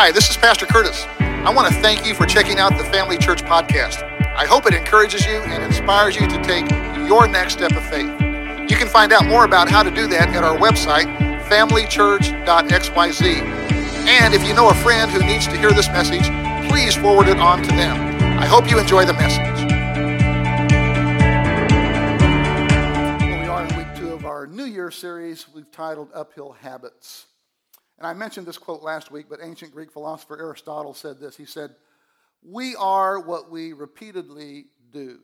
Hi, 0.00 0.12
this 0.12 0.30
is 0.30 0.36
Pastor 0.36 0.64
Curtis. 0.64 1.06
I 1.18 1.52
want 1.52 1.66
to 1.74 1.80
thank 1.80 2.06
you 2.06 2.14
for 2.14 2.24
checking 2.24 2.60
out 2.60 2.78
the 2.78 2.84
Family 2.84 3.18
Church 3.18 3.42
podcast. 3.42 4.04
I 4.36 4.46
hope 4.46 4.64
it 4.66 4.72
encourages 4.72 5.26
you 5.26 5.38
and 5.42 5.60
inspires 5.60 6.14
you 6.14 6.28
to 6.28 6.40
take 6.44 6.70
your 7.08 7.26
next 7.26 7.54
step 7.54 7.72
of 7.72 7.84
faith. 7.90 8.06
You 8.70 8.76
can 8.76 8.86
find 8.86 9.12
out 9.12 9.26
more 9.26 9.44
about 9.44 9.68
how 9.68 9.82
to 9.82 9.90
do 9.90 10.06
that 10.06 10.28
at 10.28 10.44
our 10.44 10.56
website, 10.56 11.08
familychurch.xyz. 11.48 13.42
And 14.06 14.34
if 14.34 14.46
you 14.46 14.54
know 14.54 14.70
a 14.70 14.74
friend 14.74 15.10
who 15.10 15.18
needs 15.26 15.48
to 15.48 15.56
hear 15.56 15.72
this 15.72 15.88
message, 15.88 16.30
please 16.70 16.94
forward 16.94 17.26
it 17.26 17.38
on 17.38 17.64
to 17.64 17.68
them. 17.70 17.98
I 18.38 18.46
hope 18.46 18.70
you 18.70 18.78
enjoy 18.78 19.04
the 19.04 19.14
message. 19.14 19.64
Well, 23.20 23.40
we 23.40 23.48
are 23.48 23.66
in 23.66 23.76
week 23.76 23.92
two 23.96 24.12
of 24.12 24.24
our 24.24 24.46
New 24.46 24.66
Year 24.66 24.92
series 24.92 25.52
we've 25.52 25.72
titled 25.72 26.10
Uphill 26.14 26.52
Habits. 26.52 27.26
And 27.98 28.06
I 28.06 28.14
mentioned 28.14 28.46
this 28.46 28.58
quote 28.58 28.82
last 28.82 29.10
week, 29.10 29.26
but 29.28 29.40
ancient 29.42 29.72
Greek 29.72 29.90
philosopher 29.90 30.38
Aristotle 30.38 30.94
said 30.94 31.18
this. 31.18 31.36
He 31.36 31.44
said, 31.44 31.74
We 32.42 32.76
are 32.76 33.18
what 33.18 33.50
we 33.50 33.72
repeatedly 33.72 34.66
do. 34.92 35.18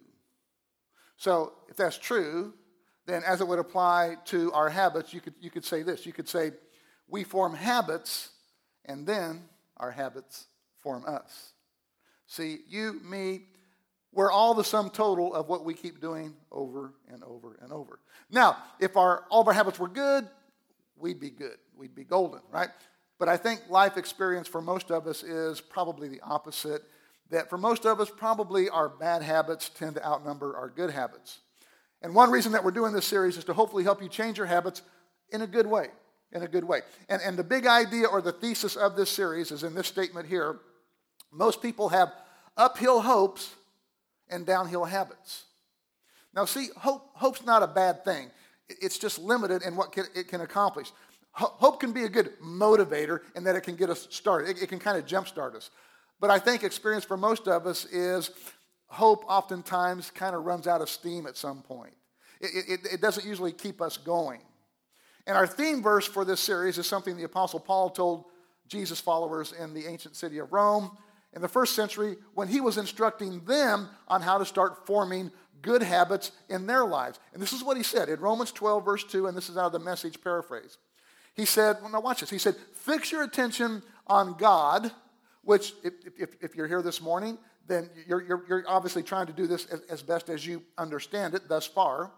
So 1.16 1.52
if 1.68 1.76
that's 1.76 1.96
true, 1.96 2.52
then 3.06 3.22
as 3.24 3.40
it 3.40 3.46
would 3.46 3.60
apply 3.60 4.16
to 4.26 4.52
our 4.52 4.68
habits, 4.68 5.14
you 5.14 5.20
could, 5.20 5.34
you 5.40 5.50
could 5.50 5.64
say 5.64 5.82
this. 5.82 6.04
You 6.04 6.12
could 6.12 6.28
say, 6.28 6.50
We 7.08 7.22
form 7.22 7.54
habits, 7.54 8.30
and 8.84 9.06
then 9.06 9.44
our 9.76 9.92
habits 9.92 10.46
form 10.78 11.04
us. 11.06 11.52
See, 12.26 12.58
you, 12.68 13.00
me, 13.04 13.42
we're 14.12 14.32
all 14.32 14.54
the 14.54 14.64
sum 14.64 14.90
total 14.90 15.32
of 15.32 15.48
what 15.48 15.64
we 15.64 15.74
keep 15.74 16.00
doing 16.00 16.34
over 16.50 16.94
and 17.08 17.22
over 17.22 17.56
and 17.60 17.72
over. 17.72 18.00
Now, 18.30 18.56
if 18.80 18.96
our, 18.96 19.24
all 19.30 19.42
of 19.42 19.48
our 19.48 19.54
habits 19.54 19.78
were 19.78 19.88
good, 19.88 20.28
we'd 20.96 21.20
be 21.20 21.30
good. 21.30 21.56
We'd 21.76 21.94
be 21.94 22.04
golden, 22.04 22.40
right? 22.50 22.68
But 23.18 23.28
I 23.28 23.36
think 23.36 23.62
life 23.68 23.96
experience 23.96 24.48
for 24.48 24.60
most 24.60 24.90
of 24.90 25.06
us 25.06 25.22
is 25.22 25.60
probably 25.60 26.08
the 26.08 26.20
opposite. 26.22 26.82
That 27.30 27.48
for 27.48 27.58
most 27.58 27.86
of 27.86 28.00
us, 28.00 28.10
probably 28.10 28.68
our 28.68 28.88
bad 28.88 29.22
habits 29.22 29.70
tend 29.70 29.94
to 29.96 30.06
outnumber 30.06 30.56
our 30.56 30.68
good 30.68 30.90
habits. 30.90 31.40
And 32.02 32.14
one 32.14 32.30
reason 32.30 32.52
that 32.52 32.62
we're 32.62 32.70
doing 32.70 32.92
this 32.92 33.06
series 33.06 33.36
is 33.36 33.44
to 33.44 33.54
hopefully 33.54 33.82
help 33.82 34.02
you 34.02 34.08
change 34.08 34.36
your 34.36 34.46
habits 34.46 34.82
in 35.30 35.42
a 35.42 35.46
good 35.46 35.66
way. 35.66 35.88
In 36.32 36.42
a 36.42 36.48
good 36.48 36.64
way. 36.64 36.80
And, 37.08 37.22
and 37.22 37.36
the 37.36 37.44
big 37.44 37.66
idea 37.66 38.06
or 38.06 38.20
the 38.20 38.32
thesis 38.32 38.76
of 38.76 38.96
this 38.96 39.08
series 39.08 39.52
is 39.52 39.62
in 39.62 39.74
this 39.74 39.86
statement 39.86 40.26
here 40.28 40.58
most 41.34 41.60
people 41.60 41.88
have 41.88 42.12
uphill 42.56 43.00
hopes 43.00 43.54
and 44.28 44.46
downhill 44.46 44.84
habits. 44.84 45.44
Now, 46.32 46.44
see, 46.44 46.68
hope, 46.76 47.10
hope's 47.14 47.44
not 47.44 47.62
a 47.62 47.66
bad 47.66 48.04
thing. 48.04 48.30
It's 48.68 48.98
just 48.98 49.18
limited 49.18 49.62
in 49.62 49.76
what 49.76 49.96
it 50.14 50.28
can 50.28 50.40
accomplish. 50.40 50.92
Hope 51.36 51.80
can 51.80 51.92
be 51.92 52.04
a 52.04 52.08
good 52.08 52.38
motivator 52.40 53.20
in 53.34 53.42
that 53.44 53.56
it 53.56 53.62
can 53.62 53.74
get 53.74 53.90
us 53.90 54.06
started. 54.10 54.50
It, 54.50 54.62
it 54.62 54.68
can 54.68 54.78
kind 54.78 54.96
of 54.96 55.04
jumpstart 55.04 55.56
us. 55.56 55.70
But 56.20 56.30
I 56.30 56.38
think 56.38 56.62
experience 56.62 57.04
for 57.04 57.16
most 57.16 57.48
of 57.48 57.66
us 57.66 57.86
is 57.86 58.30
hope 58.86 59.24
oftentimes 59.26 60.12
kind 60.12 60.36
of 60.36 60.44
runs 60.44 60.68
out 60.68 60.80
of 60.80 60.88
steam 60.88 61.26
at 61.26 61.36
some 61.36 61.62
point. 61.62 61.92
It, 62.40 62.50
it, 62.68 62.80
it 62.94 63.00
doesn't 63.00 63.26
usually 63.26 63.50
keep 63.50 63.82
us 63.82 63.96
going. 63.96 64.42
And 65.26 65.36
our 65.36 65.46
theme 65.46 65.82
verse 65.82 66.06
for 66.06 66.24
this 66.24 66.40
series 66.40 66.78
is 66.78 66.86
something 66.86 67.16
the 67.16 67.24
Apostle 67.24 67.58
Paul 67.58 67.90
told 67.90 68.26
Jesus 68.68 69.00
followers 69.00 69.52
in 69.52 69.74
the 69.74 69.86
ancient 69.86 70.14
city 70.14 70.38
of 70.38 70.52
Rome 70.52 70.96
in 71.34 71.42
the 71.42 71.48
first 71.48 71.74
century 71.74 72.16
when 72.34 72.46
he 72.46 72.60
was 72.60 72.78
instructing 72.78 73.44
them 73.44 73.88
on 74.06 74.22
how 74.22 74.38
to 74.38 74.44
start 74.44 74.86
forming 74.86 75.32
good 75.62 75.82
habits 75.82 76.30
in 76.48 76.66
their 76.66 76.84
lives. 76.84 77.18
And 77.32 77.42
this 77.42 77.52
is 77.52 77.64
what 77.64 77.76
he 77.76 77.82
said 77.82 78.08
in 78.08 78.20
Romans 78.20 78.52
12, 78.52 78.84
verse 78.84 79.04
2, 79.04 79.26
and 79.26 79.36
this 79.36 79.48
is 79.48 79.56
out 79.56 79.66
of 79.66 79.72
the 79.72 79.78
message 79.78 80.20
paraphrase. 80.22 80.78
He 81.34 81.44
said, 81.44 81.78
well, 81.80 81.90
now 81.90 82.00
watch 82.00 82.20
this. 82.20 82.30
He 82.30 82.38
said, 82.38 82.56
fix 82.74 83.10
your 83.10 83.22
attention 83.22 83.82
on 84.06 84.36
God, 84.38 84.90
which, 85.42 85.74
if, 85.82 85.94
if, 86.16 86.30
if 86.40 86.54
you're 86.54 86.68
here 86.68 86.82
this 86.82 87.00
morning, 87.00 87.38
then 87.66 87.90
you're, 88.06 88.22
you're, 88.22 88.44
you're 88.48 88.64
obviously 88.68 89.02
trying 89.02 89.26
to 89.26 89.32
do 89.32 89.46
this 89.46 89.66
as, 89.66 89.80
as, 89.90 90.02
best 90.02 90.28
as 90.28 90.46
you 90.46 90.62
understand 90.78 91.34
it 91.34 91.48
thus 91.48 91.66
far. 91.66 92.12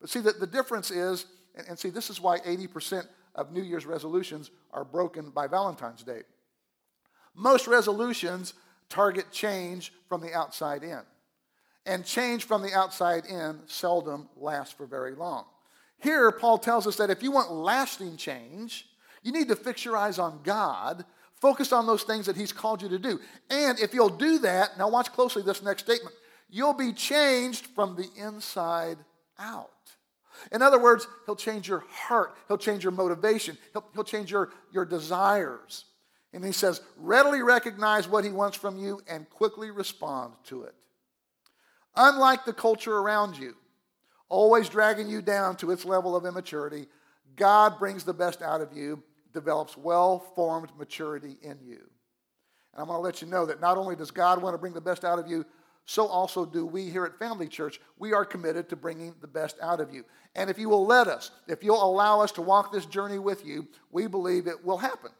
But 0.00 0.10
see, 0.10 0.20
the, 0.20 0.32
the 0.32 0.46
difference 0.46 0.90
is, 0.90 1.26
and, 1.54 1.68
and 1.68 1.78
see, 1.78 1.90
this 1.90 2.10
is 2.10 2.20
why 2.20 2.38
80% 2.40 3.06
of 3.34 3.52
New 3.52 3.62
Year's 3.62 3.86
resolutions 3.86 4.50
are 4.72 4.84
broken 4.84 5.30
by 5.30 5.46
Valentine's 5.46 6.02
Day. 6.02 6.22
Most 7.34 7.66
resolutions 7.66 8.54
target 8.88 9.30
change 9.30 9.92
from 10.08 10.20
the 10.20 10.34
outside 10.34 10.82
in. 10.82 11.00
And 11.86 12.04
change 12.04 12.44
from 12.44 12.62
the 12.62 12.74
outside 12.74 13.24
in 13.26 13.60
seldom 13.66 14.28
lasts 14.36 14.74
for 14.74 14.86
very 14.86 15.14
long. 15.14 15.46
Here, 16.00 16.32
Paul 16.32 16.58
tells 16.58 16.86
us 16.86 16.96
that 16.96 17.10
if 17.10 17.22
you 17.22 17.30
want 17.30 17.52
lasting 17.52 18.16
change, 18.16 18.86
you 19.22 19.32
need 19.32 19.48
to 19.48 19.56
fix 19.56 19.84
your 19.84 19.96
eyes 19.96 20.18
on 20.18 20.40
God, 20.42 21.04
focus 21.40 21.72
on 21.72 21.86
those 21.86 22.02
things 22.02 22.26
that 22.26 22.36
He's 22.36 22.52
called 22.52 22.82
you 22.82 22.88
to 22.88 22.98
do. 22.98 23.20
And 23.50 23.78
if 23.78 23.92
you'll 23.92 24.08
do 24.08 24.38
that, 24.38 24.78
now 24.78 24.88
watch 24.88 25.12
closely 25.12 25.42
this 25.42 25.62
next 25.62 25.82
statement, 25.82 26.14
you'll 26.48 26.74
be 26.74 26.92
changed 26.92 27.66
from 27.66 27.96
the 27.96 28.08
inside 28.16 28.98
out. 29.38 29.70
In 30.52 30.62
other 30.62 30.80
words, 30.80 31.06
He'll 31.26 31.36
change 31.36 31.68
your 31.68 31.84
heart, 31.90 32.34
He'll 32.48 32.58
change 32.58 32.82
your 32.82 32.92
motivation, 32.92 33.58
He'll, 33.72 33.84
he'll 33.92 34.04
change 34.04 34.30
your, 34.30 34.50
your 34.72 34.86
desires. 34.86 35.84
And 36.32 36.44
He 36.44 36.52
says, 36.52 36.80
readily 36.96 37.42
recognize 37.42 38.08
what 38.08 38.24
He 38.24 38.30
wants 38.30 38.56
from 38.56 38.78
you 38.78 39.02
and 39.06 39.28
quickly 39.28 39.70
respond 39.70 40.32
to 40.44 40.62
it. 40.62 40.74
Unlike 41.94 42.44
the 42.46 42.52
culture 42.52 42.96
around 42.96 43.36
you, 43.36 43.54
always 44.30 44.70
dragging 44.70 45.10
you 45.10 45.20
down 45.20 45.56
to 45.56 45.70
its 45.70 45.84
level 45.84 46.16
of 46.16 46.24
immaturity, 46.24 46.86
God 47.36 47.78
brings 47.78 48.04
the 48.04 48.14
best 48.14 48.40
out 48.40 48.62
of 48.62 48.72
you, 48.72 49.02
develops 49.34 49.76
well 49.76 50.20
formed 50.34 50.70
maturity 50.78 51.36
in 51.42 51.58
you. 51.62 51.80
And 52.72 52.82
I'm 52.82 52.86
going 52.86 52.96
to 52.96 53.02
let 53.02 53.20
you 53.20 53.28
know 53.28 53.44
that 53.46 53.60
not 53.60 53.76
only 53.76 53.96
does 53.96 54.10
God 54.10 54.40
want 54.40 54.54
to 54.54 54.58
bring 54.58 54.72
the 54.72 54.80
best 54.80 55.04
out 55.04 55.18
of 55.18 55.28
you, 55.28 55.44
so 55.84 56.06
also 56.06 56.46
do 56.46 56.64
we 56.64 56.88
here 56.88 57.04
at 57.04 57.18
Family 57.18 57.48
Church. 57.48 57.80
We 57.98 58.12
are 58.12 58.24
committed 58.24 58.68
to 58.68 58.76
bringing 58.76 59.14
the 59.20 59.26
best 59.26 59.56
out 59.60 59.80
of 59.80 59.92
you. 59.92 60.04
And 60.36 60.48
if 60.48 60.58
you 60.58 60.68
will 60.68 60.86
let 60.86 61.08
us, 61.08 61.32
if 61.48 61.64
you'll 61.64 61.82
allow 61.82 62.20
us 62.20 62.30
to 62.32 62.42
walk 62.42 62.72
this 62.72 62.86
journey 62.86 63.18
with 63.18 63.44
you, 63.44 63.66
we 63.90 64.06
believe 64.06 64.46
it 64.46 64.64
will 64.64 64.78
happen. 64.78 65.10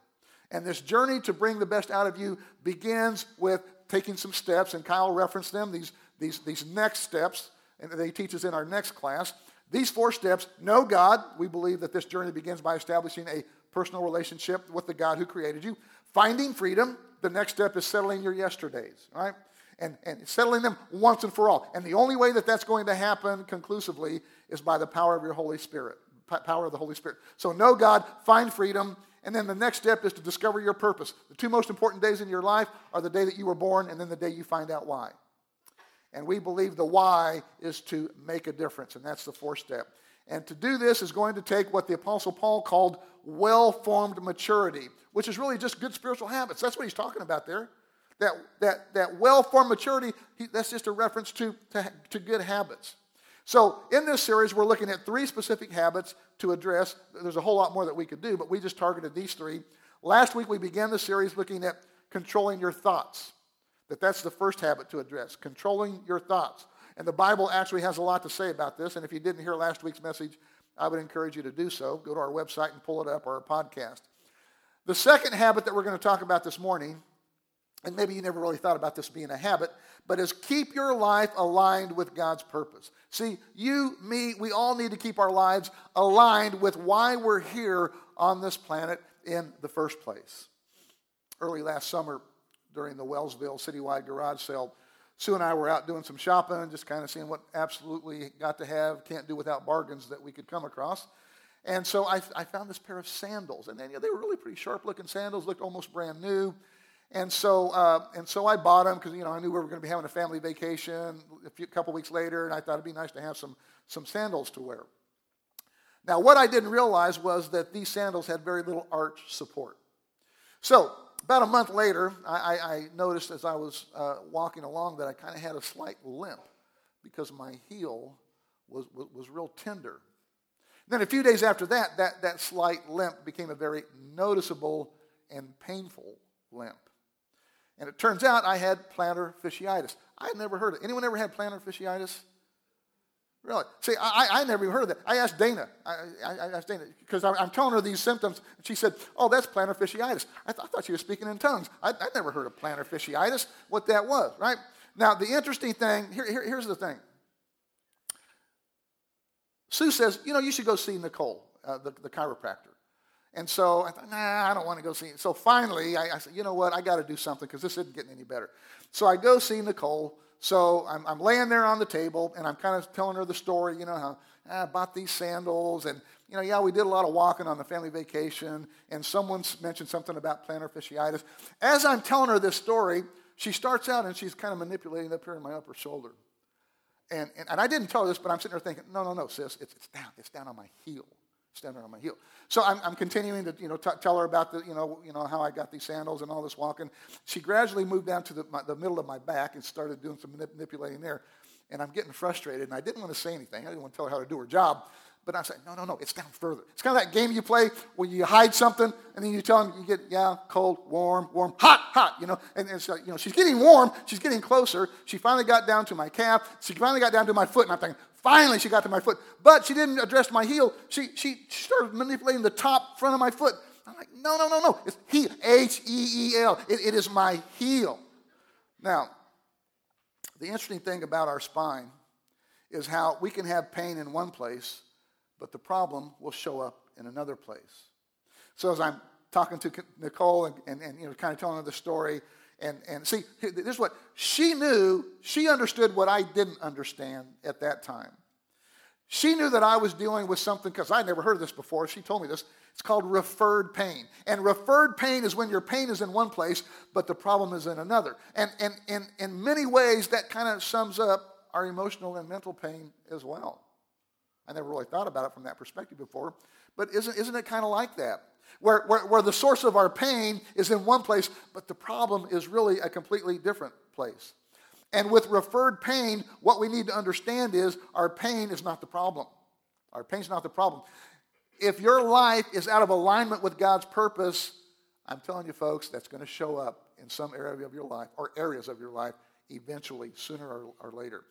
And 0.53 0.65
this 0.65 0.81
journey 0.81 1.21
to 1.23 1.33
bring 1.33 1.59
the 1.59 1.67
best 1.67 1.91
out 1.91 2.07
of 2.07 2.19
you 2.19 2.39
begins 2.63 3.27
with 3.39 3.63
taking 3.89 4.17
some 4.17 4.33
steps, 4.33 4.75
and 4.75 4.85
Kyle 4.85 5.11
referenced 5.11 5.53
them, 5.53 5.73
these, 5.73 5.93
these, 6.21 6.39
these 6.41 6.65
next 6.67 7.01
steps 7.01 7.51
and 7.81 7.91
they 7.91 8.11
teach 8.11 8.35
us 8.35 8.45
in 8.45 8.55
our 8.55 8.65
next 8.65 8.93
class. 8.93 9.33
These 9.71 9.91
four 9.91 10.13
steps 10.13 10.47
know 10.61 10.85
God. 10.85 11.23
We 11.39 11.47
believe 11.47 11.81
that 11.81 11.93
this 11.93 12.05
journey 12.05 12.33
begins 12.33 12.61
by 12.61 12.75
establishing 12.75 13.27
a 13.29 13.45
personal 13.73 14.03
relationship 14.03 14.69
with 14.71 14.87
the 14.87 14.95
God 14.95 15.19
who 15.19 15.27
created 15.27 15.65
you. 15.65 15.77
Finding 16.13 16.53
freedom. 16.53 16.99
The 17.23 17.31
next 17.31 17.53
step 17.53 17.77
is 17.77 17.85
settling 17.85 18.23
your 18.23 18.33
yesterdays, 18.33 19.09
right? 19.15 19.35
And, 19.79 19.97
and 20.05 20.27
settling 20.27 20.63
them 20.63 20.77
once 20.91 21.23
and 21.23 21.33
for 21.33 21.49
all. 21.49 21.71
And 21.75 21.85
the 21.85 21.95
only 21.95 22.17
way 22.17 22.33
that 22.33 22.47
that's 22.47 22.65
going 22.65 22.87
to 22.87 22.95
happen 22.95 23.45
conclusively 23.45 24.21
is 24.49 24.61
by 24.61 24.79
the 24.79 24.87
power 24.87 25.17
of 25.17 25.23
your 25.23 25.35
Holy 25.35 25.59
Spirit, 25.59 25.99
power 26.45 26.67
of 26.67 26.73
the 26.73 26.79
Holy 26.79 26.95
Spirit. 26.95 27.19
So 27.37 27.53
know 27.53 27.75
God, 27.75 28.05
find 28.25 28.53
freedom, 28.53 28.97
and 29.23 29.35
then 29.35 29.47
the 29.47 29.55
next 29.55 29.79
step 29.79 30.05
is 30.05 30.13
to 30.15 30.23
discover 30.23 30.61
your 30.61 30.73
purpose. 30.73 31.13
The 31.29 31.35
two 31.35 31.49
most 31.49 31.69
important 31.69 32.03
days 32.03 32.21
in 32.21 32.29
your 32.29 32.43
life 32.43 32.69
are 32.93 33.03
the 33.03 33.11
day 33.11 33.25
that 33.25 33.37
you 33.37 33.47
were 33.47 33.55
born 33.55 33.89
and 33.89 34.01
then 34.01 34.09
the 34.09 34.17
day 34.17 34.31
you 34.31 34.45
find 34.45 34.71
out 34.71 34.87
why. 34.87 35.11
And 36.13 36.27
we 36.27 36.39
believe 36.39 36.77
the 36.77 36.85
why 36.85 37.43
is 37.61 37.81
to 37.83 38.11
make 38.27 38.47
a 38.47 38.53
difference, 38.53 38.97
and 38.97 39.05
that's 39.05 39.25
the 39.25 39.33
fourth 39.33 39.61
step. 39.61 39.89
And 40.27 40.47
to 40.47 40.55
do 40.55 40.79
this 40.79 41.03
is 41.03 41.13
going 41.13 41.35
to 41.35 41.43
take 41.43 41.73
what 41.73 41.87
the 41.87 41.95
Apostle 41.95 42.33
Paul 42.33 42.63
called 42.63 42.99
well 43.25 43.73
formed 43.73 44.23
maturity, 44.23 44.89
which 45.13 45.29
is 45.29 45.39
really 45.39 45.59
just 45.59 45.81
good 45.81 45.95
spiritual 45.95 46.29
habits. 46.29 46.61
That's 46.61 46.77
what 46.77 46.85
he's 46.85 46.95
talking 46.95 47.23
about 47.23 47.47
there. 47.47 47.69
That, 48.19 48.33
that, 48.61 48.95
that 48.95 49.19
well 49.19 49.43
formed 49.43 49.71
maturity, 49.71 50.13
he, 50.37 50.47
that's 50.53 50.71
just 50.71 50.87
a 50.87 50.93
reference 50.93 51.33
to, 51.33 51.55
to, 51.71 51.93
to 52.11 52.19
good 52.19 52.41
habits. 52.41 52.97
So, 53.45 53.81
in 53.91 54.07
this 54.07 54.23
series, 54.23 54.55
we're 54.55 54.67
looking 54.67 54.91
at 54.91 55.05
three 55.05 55.27
specific 55.27 55.73
habits 55.73 56.15
to 56.39 56.53
address. 56.53 56.97
There's 57.21 57.37
a 57.37 57.41
whole 57.41 57.57
lot 57.57 57.73
more 57.73 57.85
that 57.87 57.97
we 57.97 58.05
could 58.05 58.21
do, 58.21 58.37
but 58.37 58.51
we 58.51 58.61
just 58.61 58.77
targeted 58.77 59.15
these 59.15 59.35
three. 59.35 59.63
Last 60.03 60.35
week, 60.35 60.49
we 60.49 60.59
began 60.59 60.91
the 60.91 60.99
series 60.99 61.37
looking 61.37 61.65
at 61.65 61.81
controlling 62.11 62.61
your 62.61 62.73
thoughts. 62.73 63.33
That 63.91 64.01
that's 64.01 64.23
the 64.23 64.31
first 64.31 64.61
habit 64.61 64.89
to 64.91 65.01
address, 65.01 65.37
controlling 65.37 66.01
your 66.07 66.21
thoughts. 66.21 66.67
And 66.97 67.07
the 67.07 67.13
Bible 67.13 67.51
actually 67.51 67.83
has 67.83 67.99
a 67.99 68.03
lot 68.03 68.23
to 68.23 68.31
say 68.31 68.51
about 68.51 68.79
this. 68.79 68.95
And 68.95 69.05
if 69.05 69.13
you 69.13 69.19
didn't 69.19 69.43
hear 69.43 69.57
last 69.57 69.83
week's 69.83 70.03
message, 70.03 70.39
I 70.79 70.87
would 70.87 71.01
encourage 71.01 71.37
you 71.37 71.43
to 71.43 71.51
do 71.51 71.69
so. 71.69 71.97
Go 71.99 72.15
to 72.15 72.21
our 72.21 72.31
website 72.31 72.73
and 72.73 72.83
pull 72.83 73.03
it 73.03 73.09
up 73.09 73.27
or 73.27 73.35
our 73.35 73.65
podcast. 73.65 74.03
The 74.87 74.95
second 74.95 75.35
habit 75.35 75.65
that 75.65 75.75
we're 75.75 75.83
going 75.83 75.99
to 75.99 76.03
talk 76.03 76.23
about 76.23 76.45
this 76.45 76.59
morning, 76.59 77.03
and 77.83 77.97
maybe 77.97 78.15
you 78.15 78.23
never 78.23 78.41
really 78.41 78.59
thought 78.59 78.77
about 78.77 78.95
this 78.95 79.09
being 79.09 79.31
a 79.31 79.37
habit, 79.37 79.71
but 80.07 80.21
is 80.21 80.33
keep 80.33 80.73
your 80.73 80.95
life 80.95 81.31
aligned 81.37 81.97
with 81.97 82.15
God's 82.15 82.45
purpose. 82.45 82.93
See, 83.11 83.39
you, 83.57 83.97
me, 84.03 84.35
we 84.39 84.53
all 84.53 84.77
need 84.77 84.93
to 84.93 84.97
keep 84.97 85.19
our 85.19 85.33
lives 85.33 85.71
aligned 85.97 86.61
with 86.61 86.77
why 86.77 87.17
we're 87.17 87.41
here 87.41 87.93
on 88.17 88.41
this 88.41 88.57
planet 88.57 89.01
in 89.25 89.53
the 89.63 89.69
first 89.69 90.01
place. 90.01 90.47
Early 91.41 91.63
last 91.63 91.89
summer, 91.89 92.21
during 92.75 92.97
the 92.97 93.05
Wellsville 93.05 93.59
citywide 93.59 94.07
garage 94.07 94.41
sale. 94.41 94.75
Sue 95.19 95.35
and 95.35 95.43
I 95.43 95.53
were 95.53 95.69
out 95.69 95.87
doing 95.87 96.03
some 96.03 96.17
shopping, 96.17 96.71
just 96.71 96.87
kind 96.87 97.05
of 97.05 97.11
seeing 97.11 97.29
what 97.29 97.41
absolutely 97.55 98.31
got 98.39 98.57
to 98.59 98.67
have, 98.67 99.05
can't 99.05 99.29
do 99.29 99.37
without 99.37 99.67
bargains 99.67 100.09
that 100.09 100.23
we 100.23 100.33
could 100.33 100.47
come 100.47 100.65
across. 100.65 101.09
And 101.65 101.87
so 101.87 102.07
I, 102.07 102.23
I 102.35 102.45
found 102.45 102.71
this 102.71 102.79
pair 102.79 102.99
of 102.99 103.07
sandals. 103.07 103.69
And 103.69 103.79
then, 103.79 103.91
they 104.01 104.09
were 104.09 104.19
really 104.19 104.37
pretty 104.37 104.57
sharp 104.57 104.87
looking 104.87 105.07
sandals, 105.07 105.47
looked 105.47 105.61
almost 105.61 105.93
brand 105.93 106.23
new. 106.23 106.55
And 107.13 107.31
so, 107.31 107.71
uh, 107.71 108.07
and 108.15 108.27
so 108.27 108.47
I 108.47 108.57
bought 108.57 108.85
them 108.85 108.95
because 108.95 109.13
you 109.13 109.25
know 109.25 109.33
I 109.33 109.41
knew 109.41 109.51
we 109.51 109.59
were 109.59 109.63
going 109.63 109.75
to 109.77 109.81
be 109.81 109.89
having 109.89 110.05
a 110.05 110.09
family 110.09 110.39
vacation 110.39 111.19
a 111.45 111.51
few, 111.51 111.67
couple 111.67 111.93
weeks 111.93 112.11
later, 112.11 112.45
and 112.45 112.55
I 112.55 112.61
thought 112.61 112.75
it'd 112.75 112.85
be 112.85 112.93
nice 112.93 113.11
to 113.13 113.21
have 113.21 113.37
some 113.37 113.57
some 113.89 114.07
sandals 114.07 114.49
to 114.51 114.61
wear. 114.61 114.85
Now, 116.07 116.21
what 116.21 116.37
I 116.37 116.47
didn't 116.47 116.71
realize 116.71 117.19
was 117.19 117.51
that 117.51 117.73
these 117.73 117.89
sandals 117.89 118.27
had 118.27 118.41
very 118.41 118.63
little 118.63 118.87
arch 118.93 119.21
support. 119.29 119.77
So, 120.61 120.93
about 121.23 121.43
a 121.43 121.47
month 121.47 121.71
later, 121.71 122.13
I, 122.27 122.59
I 122.59 122.83
noticed 122.97 123.31
as 123.31 123.45
I 123.45 123.55
was 123.55 123.87
uh, 123.95 124.17
walking 124.31 124.65
along 124.65 124.99
that 124.99 125.09
I 125.09 125.13
kind 125.13 125.35
of 125.35 125.41
had 125.41 125.55
a 125.55 125.63
slight 125.63 125.97
limp 126.05 126.41
because 127.03 127.33
my 127.33 127.55
heel 127.69 128.19
was, 128.69 128.87
was, 128.95 129.09
was 129.15 129.29
real 129.29 129.49
tender. 129.57 130.01
then 130.89 131.03
a 131.03 131.07
few 131.07 131.23
days 131.23 131.43
after 131.43 131.67
that, 131.67 131.97
that, 131.99 132.23
that 132.23 132.41
slight 132.41 132.89
limp 132.89 133.25
became 133.25 133.51
a 133.51 133.55
very 133.55 133.83
noticeable 134.15 134.93
and 135.31 135.53
painful 135.61 136.17
limp. 136.53 136.77
And 137.79 137.89
it 137.89 137.99
turns 137.99 138.25
out 138.25 138.45
I 138.45 138.57
had 138.59 138.79
plantar 138.97 139.35
fasciitis. 139.43 139.97
I 140.19 140.29
had 140.29 140.37
never 140.37 140.59
heard 140.59 140.75
of 140.75 140.81
it. 140.81 140.85
Anyone 140.85 141.05
ever 141.05 141.17
had 141.17 141.35
plantar 141.35 141.61
fasciitis? 141.61 142.21
Really? 143.43 143.65
See, 143.81 143.95
I, 143.99 144.29
I 144.31 144.45
never 144.45 144.65
even 144.65 144.73
heard 144.73 144.83
of 144.83 144.89
that. 144.89 144.99
I 145.07 145.17
asked 145.17 145.39
Dana. 145.39 145.69
I, 145.87 145.97
I, 146.27 146.49
asked 146.49 146.69
Dana 146.69 146.85
because 146.99 147.25
I'm, 147.25 147.49
telling 147.51 147.73
her 147.73 147.81
these 147.81 147.99
symptoms, 147.99 148.43
and 148.59 148.67
she 148.67 148.75
said, 148.75 148.95
"Oh, 149.17 149.31
that's 149.31 149.47
plantar 149.47 149.75
fasciitis." 149.77 150.27
I, 150.47 150.53
th- 150.53 150.63
I 150.63 150.67
thought 150.67 150.85
she 150.85 150.93
was 150.93 151.01
speaking 151.01 151.27
in 151.27 151.39
tongues. 151.39 151.71
I, 151.83 151.91
I 151.91 152.09
never 152.15 152.33
heard 152.33 152.47
of 152.47 152.57
plantar 152.57 152.87
fasciitis. 152.87 153.47
What 153.71 153.87
that 153.87 154.07
was, 154.07 154.33
right? 154.39 154.59
Now, 154.95 155.15
the 155.15 155.27
interesting 155.27 155.73
thing 155.73 156.13
here, 156.13 156.31
here, 156.31 156.45
here's 156.45 156.67
the 156.67 156.75
thing. 156.75 156.97
Sue 159.71 159.91
says, 159.91 160.19
"You 160.27 160.35
know, 160.35 160.41
you 160.41 160.53
should 160.53 160.67
go 160.67 160.77
see 160.77 160.99
Nicole, 160.99 161.43
uh, 161.65 161.79
the, 161.79 161.95
the 162.03 162.11
chiropractor." 162.11 162.71
And 163.33 163.49
so 163.49 163.83
I 163.83 163.93
thought, 163.93 164.11
nah, 164.11 164.51
I 164.51 164.55
don't 164.55 164.67
want 164.67 164.79
to 164.81 164.85
go 164.85 164.93
see. 164.93 165.13
So 165.17 165.33
finally, 165.33 165.97
I, 165.97 166.17
I 166.17 166.19
said, 166.19 166.35
you 166.35 166.43
know 166.43 166.55
what? 166.55 166.75
I 166.75 166.81
got 166.81 166.97
to 166.97 167.05
do 167.05 167.17
something 167.17 167.47
because 167.47 167.63
this 167.63 167.79
isn't 167.79 167.95
getting 167.95 168.11
any 168.11 168.25
better. 168.25 168.51
So 168.91 169.07
I 169.07 169.17
go 169.17 169.39
see 169.39 169.61
Nicole. 169.61 170.19
So 170.41 170.87
I'm, 170.89 171.07
I'm 171.07 171.21
laying 171.21 171.51
there 171.51 171.67
on 171.67 171.79
the 171.79 171.85
table 171.85 172.35
and 172.37 172.47
I'm 172.47 172.57
kind 172.57 172.75
of 172.75 172.93
telling 172.95 173.17
her 173.17 173.27
the 173.27 173.35
story, 173.35 173.77
you 173.79 173.85
know, 173.85 173.95
how 173.95 174.19
ah, 174.49 174.63
I 174.63 174.67
bought 174.67 174.95
these 174.95 175.11
sandals 175.11 175.85
and, 175.85 176.01
you 176.29 176.37
know, 176.37 176.41
yeah, 176.41 176.59
we 176.61 176.73
did 176.73 176.81
a 176.81 176.89
lot 176.89 177.05
of 177.07 177.13
walking 177.13 177.47
on 177.47 177.59
the 177.59 177.65
family 177.65 177.91
vacation 177.91 178.67
and 178.91 179.05
someone 179.05 179.45
mentioned 179.63 179.91
something 179.91 180.17
about 180.17 180.49
plantar 180.49 180.71
fasciitis. 180.71 181.25
As 181.61 181.85
I'm 181.85 182.01
telling 182.01 182.31
her 182.31 182.39
this 182.39 182.57
story, 182.57 183.03
she 183.37 183.53
starts 183.53 183.91
out 183.91 184.07
and 184.07 184.17
she's 184.17 184.35
kind 184.35 184.53
of 184.53 184.59
manipulating 184.59 185.13
up 185.13 185.25
here 185.25 185.35
in 185.35 185.43
my 185.43 185.53
upper 185.53 185.75
shoulder. 185.75 186.13
And, 187.11 187.31
and, 187.37 187.51
and 187.51 187.61
I 187.61 187.67
didn't 187.67 187.89
tell 187.89 188.03
her 188.03 188.09
this, 188.09 188.19
but 188.19 188.31
I'm 188.31 188.39
sitting 188.39 188.53
there 188.53 188.61
thinking, 188.61 188.85
no, 188.93 189.05
no, 189.05 189.13
no, 189.13 189.27
sis, 189.27 189.59
it's, 189.61 189.75
it's 189.75 189.89
down. 189.89 190.11
It's 190.17 190.31
down 190.31 190.49
on 190.49 190.57
my 190.57 190.69
heel 190.85 191.07
standing 191.55 191.83
on 191.83 191.91
my 191.91 191.99
heel. 191.99 192.15
So 192.49 192.63
I'm, 192.65 192.81
I'm 192.83 192.95
continuing 192.95 193.45
to, 193.45 193.55
you 193.59 193.69
know, 193.69 193.77
t- 193.77 193.91
tell 194.01 194.19
her 194.19 194.25
about 194.25 194.53
the, 194.53 194.63
you 194.67 194.75
know, 194.75 195.01
you 195.05 195.13
know, 195.13 195.25
how 195.25 195.41
I 195.41 195.51
got 195.51 195.71
these 195.71 195.85
sandals 195.85 196.23
and 196.23 196.31
all 196.31 196.43
this 196.43 196.57
walking. 196.59 196.91
She 197.25 197.41
gradually 197.41 197.85
moved 197.85 198.07
down 198.07 198.23
to 198.25 198.35
the, 198.35 198.45
my, 198.51 198.63
the 198.63 198.77
middle 198.77 198.99
of 198.99 199.07
my 199.07 199.19
back 199.19 199.55
and 199.55 199.65
started 199.65 200.03
doing 200.03 200.19
some 200.19 200.33
manip- 200.33 200.55
manipulating 200.55 201.01
there. 201.01 201.23
And 201.73 201.81
I'm 201.81 201.91
getting 201.91 202.11
frustrated, 202.11 202.63
and 202.63 202.75
I 202.75 202.81
didn't 202.81 203.01
want 203.01 203.15
to 203.15 203.21
say 203.21 203.33
anything. 203.33 203.65
I 203.65 203.69
didn't 203.69 203.83
want 203.83 203.93
to 203.93 203.97
tell 203.97 204.07
her 204.07 204.11
how 204.11 204.19
to 204.19 204.27
do 204.27 204.37
her 204.39 204.47
job. 204.47 204.85
But 205.25 205.37
I'm 205.37 205.45
saying, 205.45 205.61
no, 205.67 205.75
no, 205.75 205.85
no, 205.85 205.99
it's 206.01 206.13
down 206.13 206.27
further. 206.33 206.63
It's 206.73 206.83
kind 206.83 206.97
of 206.97 207.05
that 207.05 207.13
game 207.13 207.31
you 207.31 207.43
play 207.43 207.69
where 207.95 208.09
you 208.09 208.25
hide 208.25 208.55
something, 208.55 208.93
and 209.15 209.25
then 209.25 209.33
you 209.33 209.43
tell 209.43 209.63
them, 209.63 209.79
you 209.79 209.87
get, 209.87 210.01
yeah, 210.09 210.37
cold, 210.49 210.79
warm, 210.89 211.29
warm, 211.33 211.55
hot, 211.59 211.79
hot, 211.93 212.17
you 212.21 212.27
know. 212.27 212.39
And, 212.57 212.69
and 212.69 212.81
so, 212.81 212.97
you 212.97 213.09
know, 213.09 213.17
she's 213.17 213.35
getting 213.35 213.61
warm. 213.61 213.93
She's 214.07 214.19
getting 214.19 214.41
closer. 214.41 214.89
She 215.05 215.19
finally 215.19 215.45
got 215.45 215.67
down 215.67 215.85
to 215.87 215.95
my 215.95 216.09
calf. 216.09 216.57
She 216.61 216.73
finally 216.73 217.01
got 217.01 217.13
down 217.13 217.27
to 217.27 217.35
my 217.35 217.47
foot, 217.47 217.67
and 217.67 217.73
I'm 217.73 217.79
thinking, 217.79 218.01
Finally, 218.23 218.59
she 218.59 218.69
got 218.69 218.83
to 218.83 218.89
my 218.89 219.01
foot, 219.01 219.19
but 219.43 219.65
she 219.65 219.75
didn't 219.75 219.99
address 219.99 220.31
my 220.31 220.45
heel. 220.45 220.75
She, 220.89 221.09
she, 221.15 221.47
started 221.49 221.95
manipulating 221.95 222.43
the 222.43 222.51
top 222.51 222.99
front 222.99 223.15
of 223.15 223.21
my 223.21 223.31
foot. 223.31 223.55
I'm 223.87 223.95
like, 223.95 224.09
no, 224.15 224.37
no, 224.37 224.49
no, 224.49 224.61
no. 224.61 224.79
It's 224.85 224.97
heel, 225.09 225.31
H 225.43 225.81
E 225.87 226.09
E 226.15 226.37
L. 226.37 226.61
It, 226.69 226.81
it 226.81 226.95
is 226.95 227.09
my 227.11 227.41
heel. 227.59 227.99
Now, 228.83 229.09
the 230.39 230.47
interesting 230.47 230.81
thing 230.81 231.03
about 231.03 231.29
our 231.29 231.41
spine 231.41 231.91
is 232.71 232.87
how 232.87 233.17
we 233.21 233.31
can 233.31 233.47
have 233.47 233.73
pain 233.73 233.99
in 233.99 234.13
one 234.13 234.31
place, 234.31 234.83
but 235.39 235.51
the 235.51 235.59
problem 235.59 236.13
will 236.21 236.31
show 236.31 236.61
up 236.61 236.77
in 236.99 237.07
another 237.07 237.37
place. 237.37 237.89
So 238.57 238.71
as 238.73 238.81
I'm 238.81 239.01
talking 239.33 239.59
to 239.59 239.73
Nicole 240.01 240.47
and, 240.47 240.55
and, 240.67 240.83
and 240.83 241.01
you 241.01 241.07
know, 241.07 241.15
kind 241.15 241.33
of 241.33 241.41
telling 241.41 241.57
her 241.57 241.63
the 241.63 241.73
story, 241.73 242.21
and, 242.63 242.79
and 242.89 243.07
see, 243.07 243.23
this 243.41 243.67
is 243.67 243.79
what 243.79 243.95
she 244.15 244.55
knew, 244.55 245.05
she 245.21 245.49
understood 245.49 245.95
what 245.97 246.09
I 246.09 246.23
didn't 246.23 246.61
understand 246.61 247.27
at 247.45 247.61
that 247.61 247.83
time. 247.83 248.11
She 249.09 249.35
knew 249.35 249.51
that 249.51 249.65
I 249.65 249.77
was 249.77 249.93
dealing 249.93 250.29
with 250.29 250.39
something, 250.39 250.71
because 250.71 250.91
I 250.91 251.03
never 251.03 251.21
heard 251.21 251.35
of 251.35 251.41
this 251.41 251.51
before. 251.51 251.89
She 251.89 252.01
told 252.01 252.23
me 252.23 252.29
this. 252.29 252.45
It's 252.73 252.83
called 252.83 253.05
referred 253.05 253.75
pain. 253.75 254.07
And 254.27 254.45
referred 254.45 254.97
pain 254.97 255.25
is 255.25 255.35
when 255.35 255.51
your 255.51 255.61
pain 255.61 255.91
is 255.91 256.01
in 256.01 256.13
one 256.13 256.31
place, 256.31 256.63
but 256.95 257.09
the 257.09 257.15
problem 257.15 257.53
is 257.53 257.67
in 257.67 257.81
another. 257.81 258.17
And, 258.37 258.53
and, 258.61 258.75
and 258.89 259.09
in 259.19 259.43
many 259.43 259.67
ways, 259.67 260.07
that 260.09 260.31
kind 260.31 260.49
of 260.49 260.63
sums 260.63 261.01
up 261.01 261.49
our 261.53 261.67
emotional 261.67 262.17
and 262.17 262.29
mental 262.29 262.55
pain 262.55 262.93
as 263.11 263.25
well. 263.25 263.63
I 264.47 264.53
never 264.53 264.69
really 264.69 264.85
thought 264.85 265.09
about 265.09 265.27
it 265.27 265.35
from 265.35 265.43
that 265.43 265.59
perspective 265.59 265.99
before, 265.99 266.35
but 266.81 266.89
isn't, 266.95 267.19
isn't 267.19 267.37
it 267.37 267.45
kind 267.45 267.63
of 267.63 267.71
like 267.71 267.97
that? 267.97 268.23
where, 268.61 268.85
where, 268.87 269.07
where 269.07 269.23
the 269.23 269.33
source 269.33 269.65
of 269.65 269.77
our 269.77 269.91
pain 269.91 270.41
is 270.55 270.71
in 270.71 270.85
one 270.85 271.03
place, 271.03 271.31
but 271.53 271.67
the 271.67 271.75
problem 271.75 272.29
is 272.31 272.47
really 272.47 272.79
a 272.81 272.89
completely 272.89 273.39
different 273.39 273.75
place. 273.95 274.35
And 274.93 275.11
with 275.11 275.27
referred 275.29 275.81
pain, 275.81 276.25
what 276.41 276.61
we 276.61 276.69
need 276.69 276.87
to 276.87 276.97
understand 276.97 277.55
is 277.55 277.79
our 277.95 278.09
pain 278.09 278.51
is 278.51 278.63
not 278.63 278.81
the 278.81 278.87
problem. 278.87 279.27
Our 279.93 280.05
pain 280.05 280.21
is 280.21 280.29
not 280.29 280.43
the 280.43 280.49
problem. 280.49 280.83
If 281.59 281.81
your 281.81 282.03
life 282.03 282.47
is 282.53 282.69
out 282.69 282.83
of 282.83 282.91
alignment 282.91 283.43
with 283.43 283.59
God's 283.59 283.87
purpose, 283.87 284.53
I'm 285.07 285.21
telling 285.21 285.47
you, 285.47 285.53
folks, 285.53 285.89
that's 285.89 286.09
going 286.09 286.23
to 286.23 286.27
show 286.27 286.57
up 286.57 286.87
in 287.03 287.09
some 287.09 287.33
area 287.35 287.65
of 287.67 287.73
your 287.73 287.87
life 287.87 288.09
or 288.17 288.33
areas 288.37 288.69
of 288.69 288.79
your 288.79 288.91
life 288.91 289.15
eventually, 289.49 290.13
sooner 290.15 290.47
or, 290.47 290.73
or 290.81 290.93
later. 290.93 291.25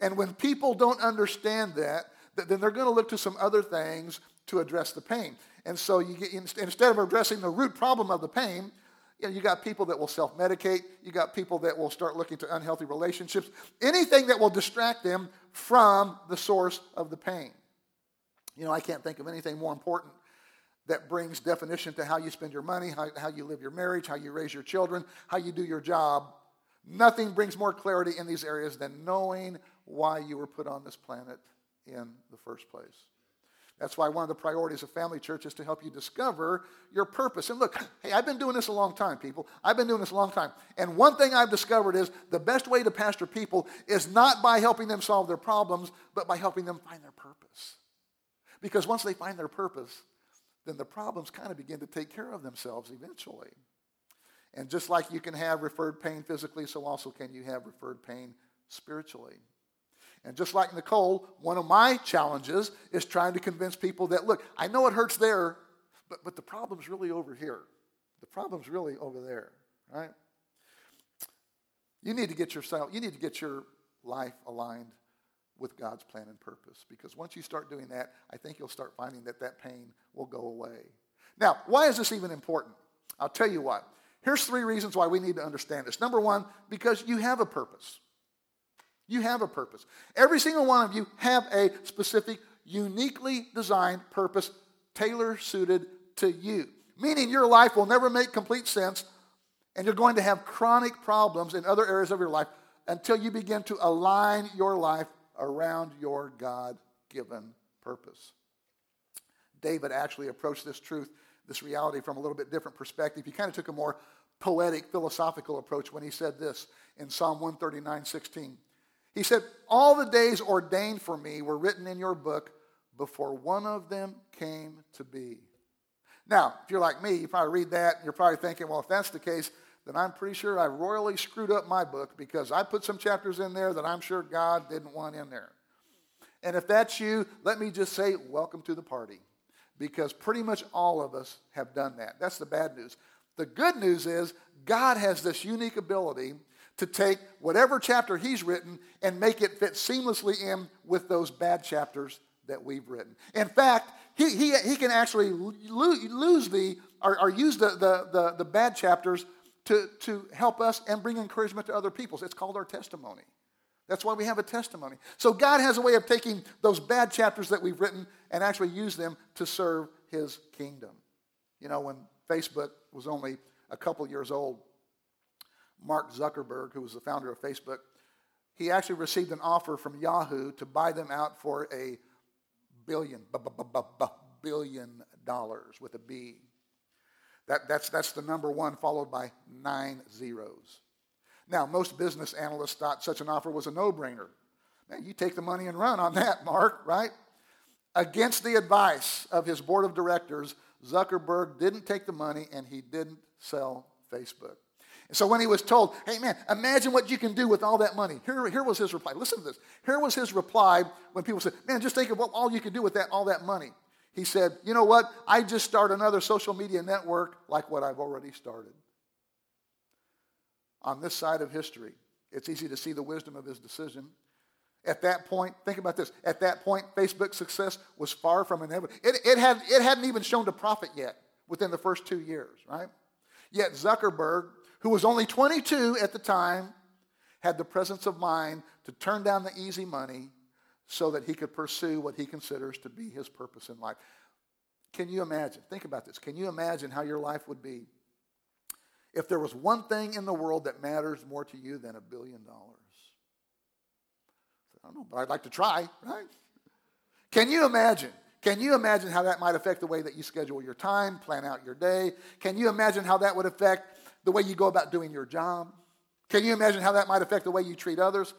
And 0.00 0.16
when 0.16 0.34
people 0.34 0.74
don't 0.74 1.00
understand 1.00 1.74
that, 1.76 2.06
then 2.34 2.60
they're 2.60 2.70
going 2.70 2.86
to 2.86 2.92
look 2.92 3.08
to 3.10 3.18
some 3.18 3.36
other 3.38 3.62
things 3.62 4.20
to 4.46 4.60
address 4.60 4.92
the 4.92 5.00
pain. 5.00 5.36
And 5.64 5.78
so 5.78 6.00
you 6.00 6.16
get, 6.16 6.32
instead 6.32 6.90
of 6.90 6.98
addressing 6.98 7.40
the 7.40 7.48
root 7.48 7.74
problem 7.74 8.10
of 8.10 8.20
the 8.20 8.28
pain, 8.28 8.72
you, 9.20 9.28
know, 9.28 9.34
you 9.34 9.40
got 9.40 9.62
people 9.62 9.86
that 9.86 9.98
will 9.98 10.08
self-medicate. 10.08 10.80
You 11.04 11.12
got 11.12 11.32
people 11.32 11.58
that 11.60 11.78
will 11.78 11.90
start 11.90 12.16
looking 12.16 12.38
to 12.38 12.56
unhealthy 12.56 12.84
relationships. 12.84 13.48
Anything 13.80 14.26
that 14.26 14.40
will 14.40 14.50
distract 14.50 15.04
them 15.04 15.28
from 15.52 16.18
the 16.28 16.36
source 16.36 16.80
of 16.96 17.08
the 17.08 17.16
pain. 17.16 17.52
You 18.56 18.64
know, 18.64 18.72
I 18.72 18.80
can't 18.80 19.02
think 19.02 19.20
of 19.20 19.28
anything 19.28 19.58
more 19.58 19.72
important 19.72 20.12
that 20.88 21.08
brings 21.08 21.38
definition 21.38 21.94
to 21.94 22.04
how 22.04 22.16
you 22.18 22.30
spend 22.30 22.52
your 22.52 22.62
money, 22.62 22.90
how, 22.90 23.08
how 23.16 23.28
you 23.28 23.44
live 23.44 23.60
your 23.60 23.70
marriage, 23.70 24.08
how 24.08 24.16
you 24.16 24.32
raise 24.32 24.52
your 24.52 24.64
children, 24.64 25.04
how 25.28 25.36
you 25.36 25.52
do 25.52 25.62
your 25.62 25.80
job. 25.80 26.34
Nothing 26.84 27.30
brings 27.30 27.56
more 27.56 27.72
clarity 27.72 28.12
in 28.18 28.26
these 28.26 28.42
areas 28.42 28.76
than 28.76 29.04
knowing 29.04 29.58
why 29.84 30.18
you 30.18 30.36
were 30.36 30.48
put 30.48 30.66
on 30.66 30.84
this 30.84 30.96
planet 30.96 31.38
in 31.86 32.10
the 32.32 32.36
first 32.44 32.68
place. 32.70 33.06
That's 33.82 33.98
why 33.98 34.08
one 34.08 34.22
of 34.22 34.28
the 34.28 34.34
priorities 34.36 34.84
of 34.84 34.92
Family 34.92 35.18
Church 35.18 35.44
is 35.44 35.54
to 35.54 35.64
help 35.64 35.82
you 35.82 35.90
discover 35.90 36.66
your 36.94 37.04
purpose. 37.04 37.50
And 37.50 37.58
look, 37.58 37.84
hey, 38.04 38.12
I've 38.12 38.24
been 38.24 38.38
doing 38.38 38.54
this 38.54 38.68
a 38.68 38.72
long 38.72 38.94
time, 38.94 39.16
people. 39.16 39.48
I've 39.64 39.76
been 39.76 39.88
doing 39.88 39.98
this 39.98 40.12
a 40.12 40.14
long 40.14 40.30
time. 40.30 40.52
And 40.78 40.96
one 40.96 41.16
thing 41.16 41.34
I've 41.34 41.50
discovered 41.50 41.96
is 41.96 42.12
the 42.30 42.38
best 42.38 42.68
way 42.68 42.84
to 42.84 42.92
pastor 42.92 43.26
people 43.26 43.66
is 43.88 44.06
not 44.06 44.40
by 44.40 44.60
helping 44.60 44.86
them 44.86 45.02
solve 45.02 45.26
their 45.26 45.36
problems, 45.36 45.90
but 46.14 46.28
by 46.28 46.36
helping 46.36 46.64
them 46.64 46.80
find 46.88 47.02
their 47.02 47.10
purpose. 47.10 47.74
Because 48.60 48.86
once 48.86 49.02
they 49.02 49.14
find 49.14 49.36
their 49.36 49.48
purpose, 49.48 50.02
then 50.64 50.76
the 50.76 50.84
problems 50.84 51.30
kind 51.30 51.50
of 51.50 51.56
begin 51.56 51.80
to 51.80 51.88
take 51.88 52.14
care 52.14 52.32
of 52.32 52.44
themselves 52.44 52.92
eventually. 52.92 53.50
And 54.54 54.70
just 54.70 54.90
like 54.90 55.10
you 55.10 55.18
can 55.18 55.34
have 55.34 55.60
referred 55.60 56.00
pain 56.00 56.22
physically, 56.22 56.68
so 56.68 56.84
also 56.84 57.10
can 57.10 57.34
you 57.34 57.42
have 57.42 57.66
referred 57.66 58.00
pain 58.06 58.34
spiritually. 58.68 59.38
And 60.24 60.36
just 60.36 60.54
like 60.54 60.74
Nicole, 60.74 61.28
one 61.40 61.58
of 61.58 61.66
my 61.66 61.96
challenges 61.98 62.70
is 62.92 63.04
trying 63.04 63.34
to 63.34 63.40
convince 63.40 63.74
people 63.74 64.06
that, 64.08 64.24
look, 64.24 64.42
I 64.56 64.68
know 64.68 64.86
it 64.86 64.92
hurts 64.92 65.16
there, 65.16 65.56
but, 66.08 66.18
but 66.24 66.36
the 66.36 66.42
problem's 66.42 66.88
really 66.88 67.10
over 67.10 67.34
here. 67.34 67.60
The 68.20 68.26
problem's 68.26 68.68
really 68.68 68.96
over 68.98 69.20
there, 69.20 69.50
right? 69.92 70.10
You 72.02 72.14
need 72.14 72.28
to 72.28 72.36
get 72.36 72.54
yourself, 72.54 72.90
you 72.92 73.00
need 73.00 73.14
to 73.14 73.18
get 73.18 73.40
your 73.40 73.64
life 74.04 74.34
aligned 74.46 74.92
with 75.58 75.76
God's 75.76 76.04
plan 76.04 76.26
and 76.28 76.38
purpose. 76.38 76.84
Because 76.88 77.16
once 77.16 77.34
you 77.34 77.42
start 77.42 77.68
doing 77.70 77.88
that, 77.88 78.12
I 78.30 78.36
think 78.36 78.58
you'll 78.58 78.68
start 78.68 78.92
finding 78.96 79.24
that 79.24 79.40
that 79.40 79.60
pain 79.60 79.86
will 80.14 80.26
go 80.26 80.38
away. 80.38 80.86
Now, 81.38 81.58
why 81.66 81.88
is 81.88 81.96
this 81.96 82.12
even 82.12 82.30
important? 82.30 82.74
I'll 83.18 83.28
tell 83.28 83.50
you 83.50 83.60
what. 83.60 83.88
Here's 84.22 84.44
three 84.44 84.62
reasons 84.62 84.96
why 84.96 85.08
we 85.08 85.18
need 85.18 85.36
to 85.36 85.44
understand 85.44 85.86
this. 85.86 86.00
Number 86.00 86.20
one, 86.20 86.44
because 86.68 87.02
you 87.06 87.16
have 87.18 87.40
a 87.40 87.46
purpose. 87.46 88.00
You 89.12 89.20
have 89.20 89.42
a 89.42 89.46
purpose. 89.46 89.84
Every 90.16 90.40
single 90.40 90.64
one 90.64 90.88
of 90.88 90.96
you 90.96 91.06
have 91.16 91.44
a 91.52 91.68
specific, 91.84 92.38
uniquely 92.64 93.46
designed 93.54 94.00
purpose, 94.10 94.50
tailor 94.94 95.36
suited 95.36 95.84
to 96.16 96.32
you. 96.32 96.68
Meaning 96.98 97.28
your 97.28 97.46
life 97.46 97.76
will 97.76 97.84
never 97.84 98.08
make 98.08 98.32
complete 98.32 98.66
sense 98.66 99.04
and 99.76 99.84
you're 99.84 99.94
going 99.94 100.16
to 100.16 100.22
have 100.22 100.46
chronic 100.46 100.94
problems 101.02 101.52
in 101.52 101.66
other 101.66 101.86
areas 101.86 102.10
of 102.10 102.20
your 102.20 102.30
life 102.30 102.46
until 102.88 103.14
you 103.16 103.30
begin 103.30 103.62
to 103.64 103.76
align 103.82 104.48
your 104.56 104.76
life 104.76 105.08
around 105.38 105.92
your 106.00 106.32
God 106.38 106.78
given 107.10 107.52
purpose. 107.82 108.32
David 109.60 109.92
actually 109.92 110.28
approached 110.28 110.64
this 110.64 110.80
truth, 110.80 111.10
this 111.46 111.62
reality 111.62 112.00
from 112.00 112.16
a 112.16 112.20
little 112.20 112.36
bit 112.36 112.50
different 112.50 112.78
perspective. 112.78 113.26
He 113.26 113.30
kind 113.30 113.50
of 113.50 113.54
took 113.54 113.68
a 113.68 113.72
more 113.72 113.98
poetic, 114.40 114.90
philosophical 114.90 115.58
approach 115.58 115.92
when 115.92 116.02
he 116.02 116.10
said 116.10 116.38
this 116.38 116.68
in 116.96 117.10
Psalm 117.10 117.40
139 117.40 118.06
16. 118.06 118.56
He 119.14 119.22
said, 119.22 119.42
All 119.68 119.94
the 119.94 120.10
days 120.10 120.40
ordained 120.40 121.02
for 121.02 121.16
me 121.16 121.42
were 121.42 121.58
written 121.58 121.86
in 121.86 121.98
your 121.98 122.14
book 122.14 122.50
before 122.96 123.34
one 123.34 123.66
of 123.66 123.88
them 123.88 124.14
came 124.38 124.84
to 124.94 125.04
be. 125.04 125.38
Now, 126.28 126.54
if 126.64 126.70
you're 126.70 126.80
like 126.80 127.02
me, 127.02 127.16
you 127.16 127.28
probably 127.28 127.60
read 127.60 127.70
that 127.72 127.96
and 127.96 128.04
you're 128.04 128.12
probably 128.12 128.36
thinking, 128.36 128.68
well, 128.68 128.80
if 128.80 128.88
that's 128.88 129.10
the 129.10 129.18
case, 129.18 129.50
then 129.84 129.96
I'm 129.96 130.12
pretty 130.12 130.34
sure 130.34 130.58
I 130.58 130.66
royally 130.66 131.16
screwed 131.16 131.50
up 131.50 131.66
my 131.68 131.84
book 131.84 132.16
because 132.16 132.52
I 132.52 132.62
put 132.62 132.84
some 132.84 132.98
chapters 132.98 133.40
in 133.40 133.52
there 133.52 133.74
that 133.74 133.84
I'm 133.84 134.00
sure 134.00 134.22
God 134.22 134.70
didn't 134.70 134.94
want 134.94 135.16
in 135.16 135.30
there. 135.30 135.50
And 136.42 136.56
if 136.56 136.66
that's 136.66 137.00
you, 137.00 137.26
let 137.42 137.58
me 137.58 137.70
just 137.70 137.92
say, 137.92 138.14
welcome 138.28 138.62
to 138.62 138.74
the 138.74 138.82
party. 138.82 139.18
Because 139.78 140.12
pretty 140.12 140.42
much 140.42 140.64
all 140.72 141.02
of 141.02 141.14
us 141.14 141.38
have 141.50 141.74
done 141.74 141.96
that. 141.96 142.16
That's 142.20 142.38
the 142.38 142.46
bad 142.46 142.76
news. 142.76 142.96
The 143.36 143.46
good 143.46 143.76
news 143.76 144.06
is 144.06 144.34
God 144.64 144.96
has 144.96 145.22
this 145.22 145.44
unique 145.44 145.76
ability 145.76 146.34
to 146.82 146.86
take 146.86 147.18
whatever 147.38 147.78
chapter 147.78 148.16
He's 148.16 148.42
written 148.42 148.80
and 149.02 149.20
make 149.20 149.40
it 149.40 149.58
fit 149.58 149.74
seamlessly 149.74 150.42
in 150.42 150.68
with 150.84 151.08
those 151.08 151.30
bad 151.30 151.62
chapters 151.62 152.18
that 152.48 152.64
we've 152.64 152.88
written. 152.88 153.14
In 153.34 153.48
fact, 153.48 153.92
He, 154.16 154.36
he, 154.36 154.58
he 154.58 154.74
can 154.74 154.90
actually 154.90 155.30
lose 155.30 156.48
the 156.48 156.76
or, 157.00 157.20
or 157.20 157.30
use 157.30 157.56
the, 157.56 157.70
the, 157.70 158.08
the, 158.12 158.34
the 158.38 158.44
bad 158.44 158.74
chapters 158.74 159.24
to, 159.66 159.88
to 160.00 160.26
help 160.32 160.60
us 160.60 160.82
and 160.88 161.02
bring 161.02 161.18
encouragement 161.18 161.68
to 161.68 161.74
other 161.74 161.90
people. 161.90 162.18
It's 162.22 162.34
called 162.34 162.56
our 162.56 162.64
testimony. 162.64 163.22
That's 163.88 164.04
why 164.04 164.14
we 164.14 164.24
have 164.24 164.38
a 164.38 164.42
testimony. 164.42 164.96
So 165.18 165.32
God 165.32 165.60
has 165.60 165.78
a 165.78 165.80
way 165.80 165.94
of 165.94 166.06
taking 166.06 166.42
those 166.62 166.80
bad 166.80 167.12
chapters 167.12 167.48
that 167.50 167.62
we've 167.62 167.80
written 167.80 168.06
and 168.30 168.42
actually 168.42 168.70
use 168.70 168.96
them 168.96 169.16
to 169.36 169.46
serve 169.46 169.88
his 170.10 170.38
kingdom. 170.58 170.90
You 171.60 171.68
know, 171.68 171.80
when 171.80 171.96
Facebook 172.28 172.70
was 172.92 173.06
only 173.06 173.36
a 173.70 173.76
couple 173.76 174.06
years 174.08 174.30
old, 174.30 174.58
Mark 175.84 176.12
Zuckerberg, 176.12 176.72
who 176.72 176.80
was 176.80 176.94
the 176.94 177.00
founder 177.00 177.30
of 177.30 177.40
Facebook, 177.40 177.78
he 178.54 178.70
actually 178.70 178.96
received 178.96 179.32
an 179.32 179.40
offer 179.42 179.76
from 179.76 179.98
Yahoo 180.00 180.52
to 180.52 180.66
buy 180.66 180.92
them 180.92 181.08
out 181.10 181.40
for 181.40 181.68
a 181.72 181.98
billion, 182.86 183.22
billion 184.42 185.02
dollars 185.24 185.80
with 185.80 185.94
a 185.94 185.98
B. 185.98 186.36
That, 187.48 187.62
that's, 187.68 187.88
that's 187.88 188.12
the 188.12 188.22
number 188.22 188.50
one, 188.50 188.76
followed 188.76 189.10
by 189.10 189.32
nine 189.50 190.02
zeros. 190.10 190.80
Now, 191.48 191.66
most 191.66 191.98
business 191.98 192.32
analysts 192.32 192.74
thought 192.74 193.02
such 193.02 193.20
an 193.20 193.28
offer 193.28 193.50
was 193.50 193.66
a 193.66 193.70
no 193.70 193.92
brainer. 193.92 194.28
Man, 194.88 195.04
you 195.04 195.12
take 195.12 195.34
the 195.34 195.42
money 195.42 195.66
and 195.66 195.78
run 195.78 195.98
on 196.00 196.14
that, 196.14 196.44
Mark, 196.44 196.82
right? 196.86 197.10
Against 197.94 198.44
the 198.44 198.54
advice 198.54 199.26
of 199.30 199.44
his 199.44 199.60
board 199.60 199.84
of 199.84 199.94
directors, 199.94 200.54
Zuckerberg 200.86 201.58
didn't 201.58 201.86
take 201.86 202.06
the 202.06 202.12
money 202.12 202.46
and 202.52 202.66
he 202.66 202.80
didn't 202.80 203.18
sell 203.38 203.86
Facebook. 204.10 204.56
So 205.12 205.26
when 205.26 205.40
he 205.40 205.46
was 205.46 205.62
told, 205.62 205.94
hey 206.06 206.18
man, 206.18 206.36
imagine 206.48 206.92
what 206.92 207.10
you 207.10 207.18
can 207.18 207.34
do 207.34 207.46
with 207.46 207.62
all 207.62 207.78
that 207.78 207.94
money, 207.94 208.20
here, 208.24 208.48
here 208.48 208.62
was 208.62 208.78
his 208.78 208.94
reply. 208.94 209.12
Listen 209.12 209.38
to 209.38 209.44
this. 209.44 209.58
Here 209.84 209.98
was 209.98 210.14
his 210.14 210.32
reply 210.32 210.84
when 211.12 211.24
people 211.24 211.40
said, 211.40 211.52
man, 211.68 211.80
just 211.80 211.94
think 211.94 212.10
of 212.10 212.18
what 212.18 212.30
all 212.32 212.50
you 212.50 212.60
can 212.60 212.72
do 212.72 212.82
with 212.82 212.94
that, 212.94 213.08
all 213.10 213.26
that 213.26 213.44
money. 213.44 213.70
He 214.14 214.24
said, 214.24 214.52
you 214.64 214.74
know 214.74 214.84
what? 214.84 215.06
I 215.26 215.42
just 215.42 215.64
start 215.64 215.90
another 215.90 216.20
social 216.20 216.54
media 216.54 216.82
network 216.82 217.36
like 217.48 217.70
what 217.70 217.82
I've 217.82 217.98
already 217.98 218.32
started 218.32 218.72
on 220.82 221.00
this 221.00 221.14
side 221.14 221.40
of 221.40 221.50
history. 221.50 221.92
It's 222.30 222.48
easy 222.48 222.68
to 222.68 222.76
see 222.76 222.92
the 222.92 223.02
wisdom 223.02 223.36
of 223.36 223.44
his 223.44 223.58
decision. 223.58 224.06
At 224.84 225.02
that 225.02 225.26
point, 225.26 225.54
think 225.64 225.78
about 225.78 225.96
this. 225.96 226.10
At 226.24 226.40
that 226.40 226.64
point, 226.64 226.84
Facebook's 226.96 227.36
success 227.36 227.78
was 227.98 228.12
far 228.12 228.44
from 228.44 228.62
inevitable. 228.62 228.94
It, 229.04 229.20
it, 229.24 229.38
had, 229.38 229.62
it 229.70 229.80
hadn't 229.80 230.04
even 230.06 230.22
shown 230.22 230.44
to 230.46 230.52
profit 230.52 230.90
yet 230.96 231.16
within 231.46 231.70
the 231.70 231.78
first 231.78 232.06
two 232.06 232.20
years, 232.20 232.58
right? 232.68 232.88
Yet 233.52 233.72
Zuckerberg, 233.72 234.48
who 234.82 234.90
was 234.90 235.04
only 235.04 235.26
22 235.26 235.96
at 236.00 236.12
the 236.12 236.18
time, 236.18 236.68
had 237.40 237.58
the 237.58 237.64
presence 237.64 238.06
of 238.06 238.18
mind 238.18 238.62
to 238.84 238.92
turn 238.92 239.22
down 239.22 239.42
the 239.42 239.52
easy 239.56 239.84
money 239.84 240.30
so 240.86 241.10
that 241.10 241.24
he 241.24 241.34
could 241.34 241.52
pursue 241.52 242.00
what 242.00 242.14
he 242.16 242.26
considers 242.26 242.78
to 242.78 242.88
be 242.88 243.08
his 243.10 243.28
purpose 243.28 243.68
in 243.68 243.80
life. 243.80 243.96
Can 244.92 245.08
you 245.08 245.22
imagine? 245.22 245.62
Think 245.70 245.84
about 245.84 246.04
this. 246.04 246.18
Can 246.18 246.36
you 246.36 246.48
imagine 246.48 246.90
how 246.90 247.02
your 247.02 247.18
life 247.18 247.48
would 247.48 247.62
be 247.62 247.86
if 249.14 249.28
there 249.28 249.38
was 249.38 249.54
one 249.54 249.84
thing 249.84 250.14
in 250.14 250.24
the 250.24 250.32
world 250.32 250.64
that 250.64 250.82
matters 250.82 251.24
more 251.28 251.44
to 251.44 251.56
you 251.56 251.78
than 251.78 251.96
a 251.96 252.00
billion 252.00 252.44
dollars. 252.44 252.76
I 254.82 254.88
don't 254.88 254.96
know, 254.96 255.06
but 255.10 255.18
I'd 255.18 255.28
like 255.28 255.44
to 255.44 255.50
try, 255.50 255.88
right? 256.04 256.26
Can 257.30 257.50
you 257.50 257.64
imagine? 257.66 258.10
Can 258.40 258.60
you 258.60 258.74
imagine 258.74 259.10
how 259.10 259.22
that 259.22 259.38
might 259.38 259.54
affect 259.54 259.80
the 259.80 259.86
way 259.86 260.02
that 260.02 260.16
you 260.16 260.24
schedule 260.24 260.60
your 260.60 260.74
time, 260.74 261.18
plan 261.20 261.44
out 261.44 261.60
your 261.64 261.76
day? 261.76 262.12
Can 262.40 262.56
you 262.56 262.68
imagine 262.68 263.04
how 263.04 263.18
that 263.18 263.36
would 263.36 263.46
affect 263.46 263.86
the 264.24 264.32
way 264.32 264.42
you 264.42 264.54
go 264.54 264.66
about 264.66 264.92
doing 264.92 265.12
your 265.12 265.26
job? 265.26 265.72
Can 266.28 266.44
you 266.44 266.52
imagine 266.52 266.82
how 266.82 266.92
that 266.92 267.08
might 267.08 267.22
affect 267.22 267.44
the 267.44 267.50
way 267.50 267.62
you 267.62 267.74
treat 267.74 267.98
others? 267.98 268.34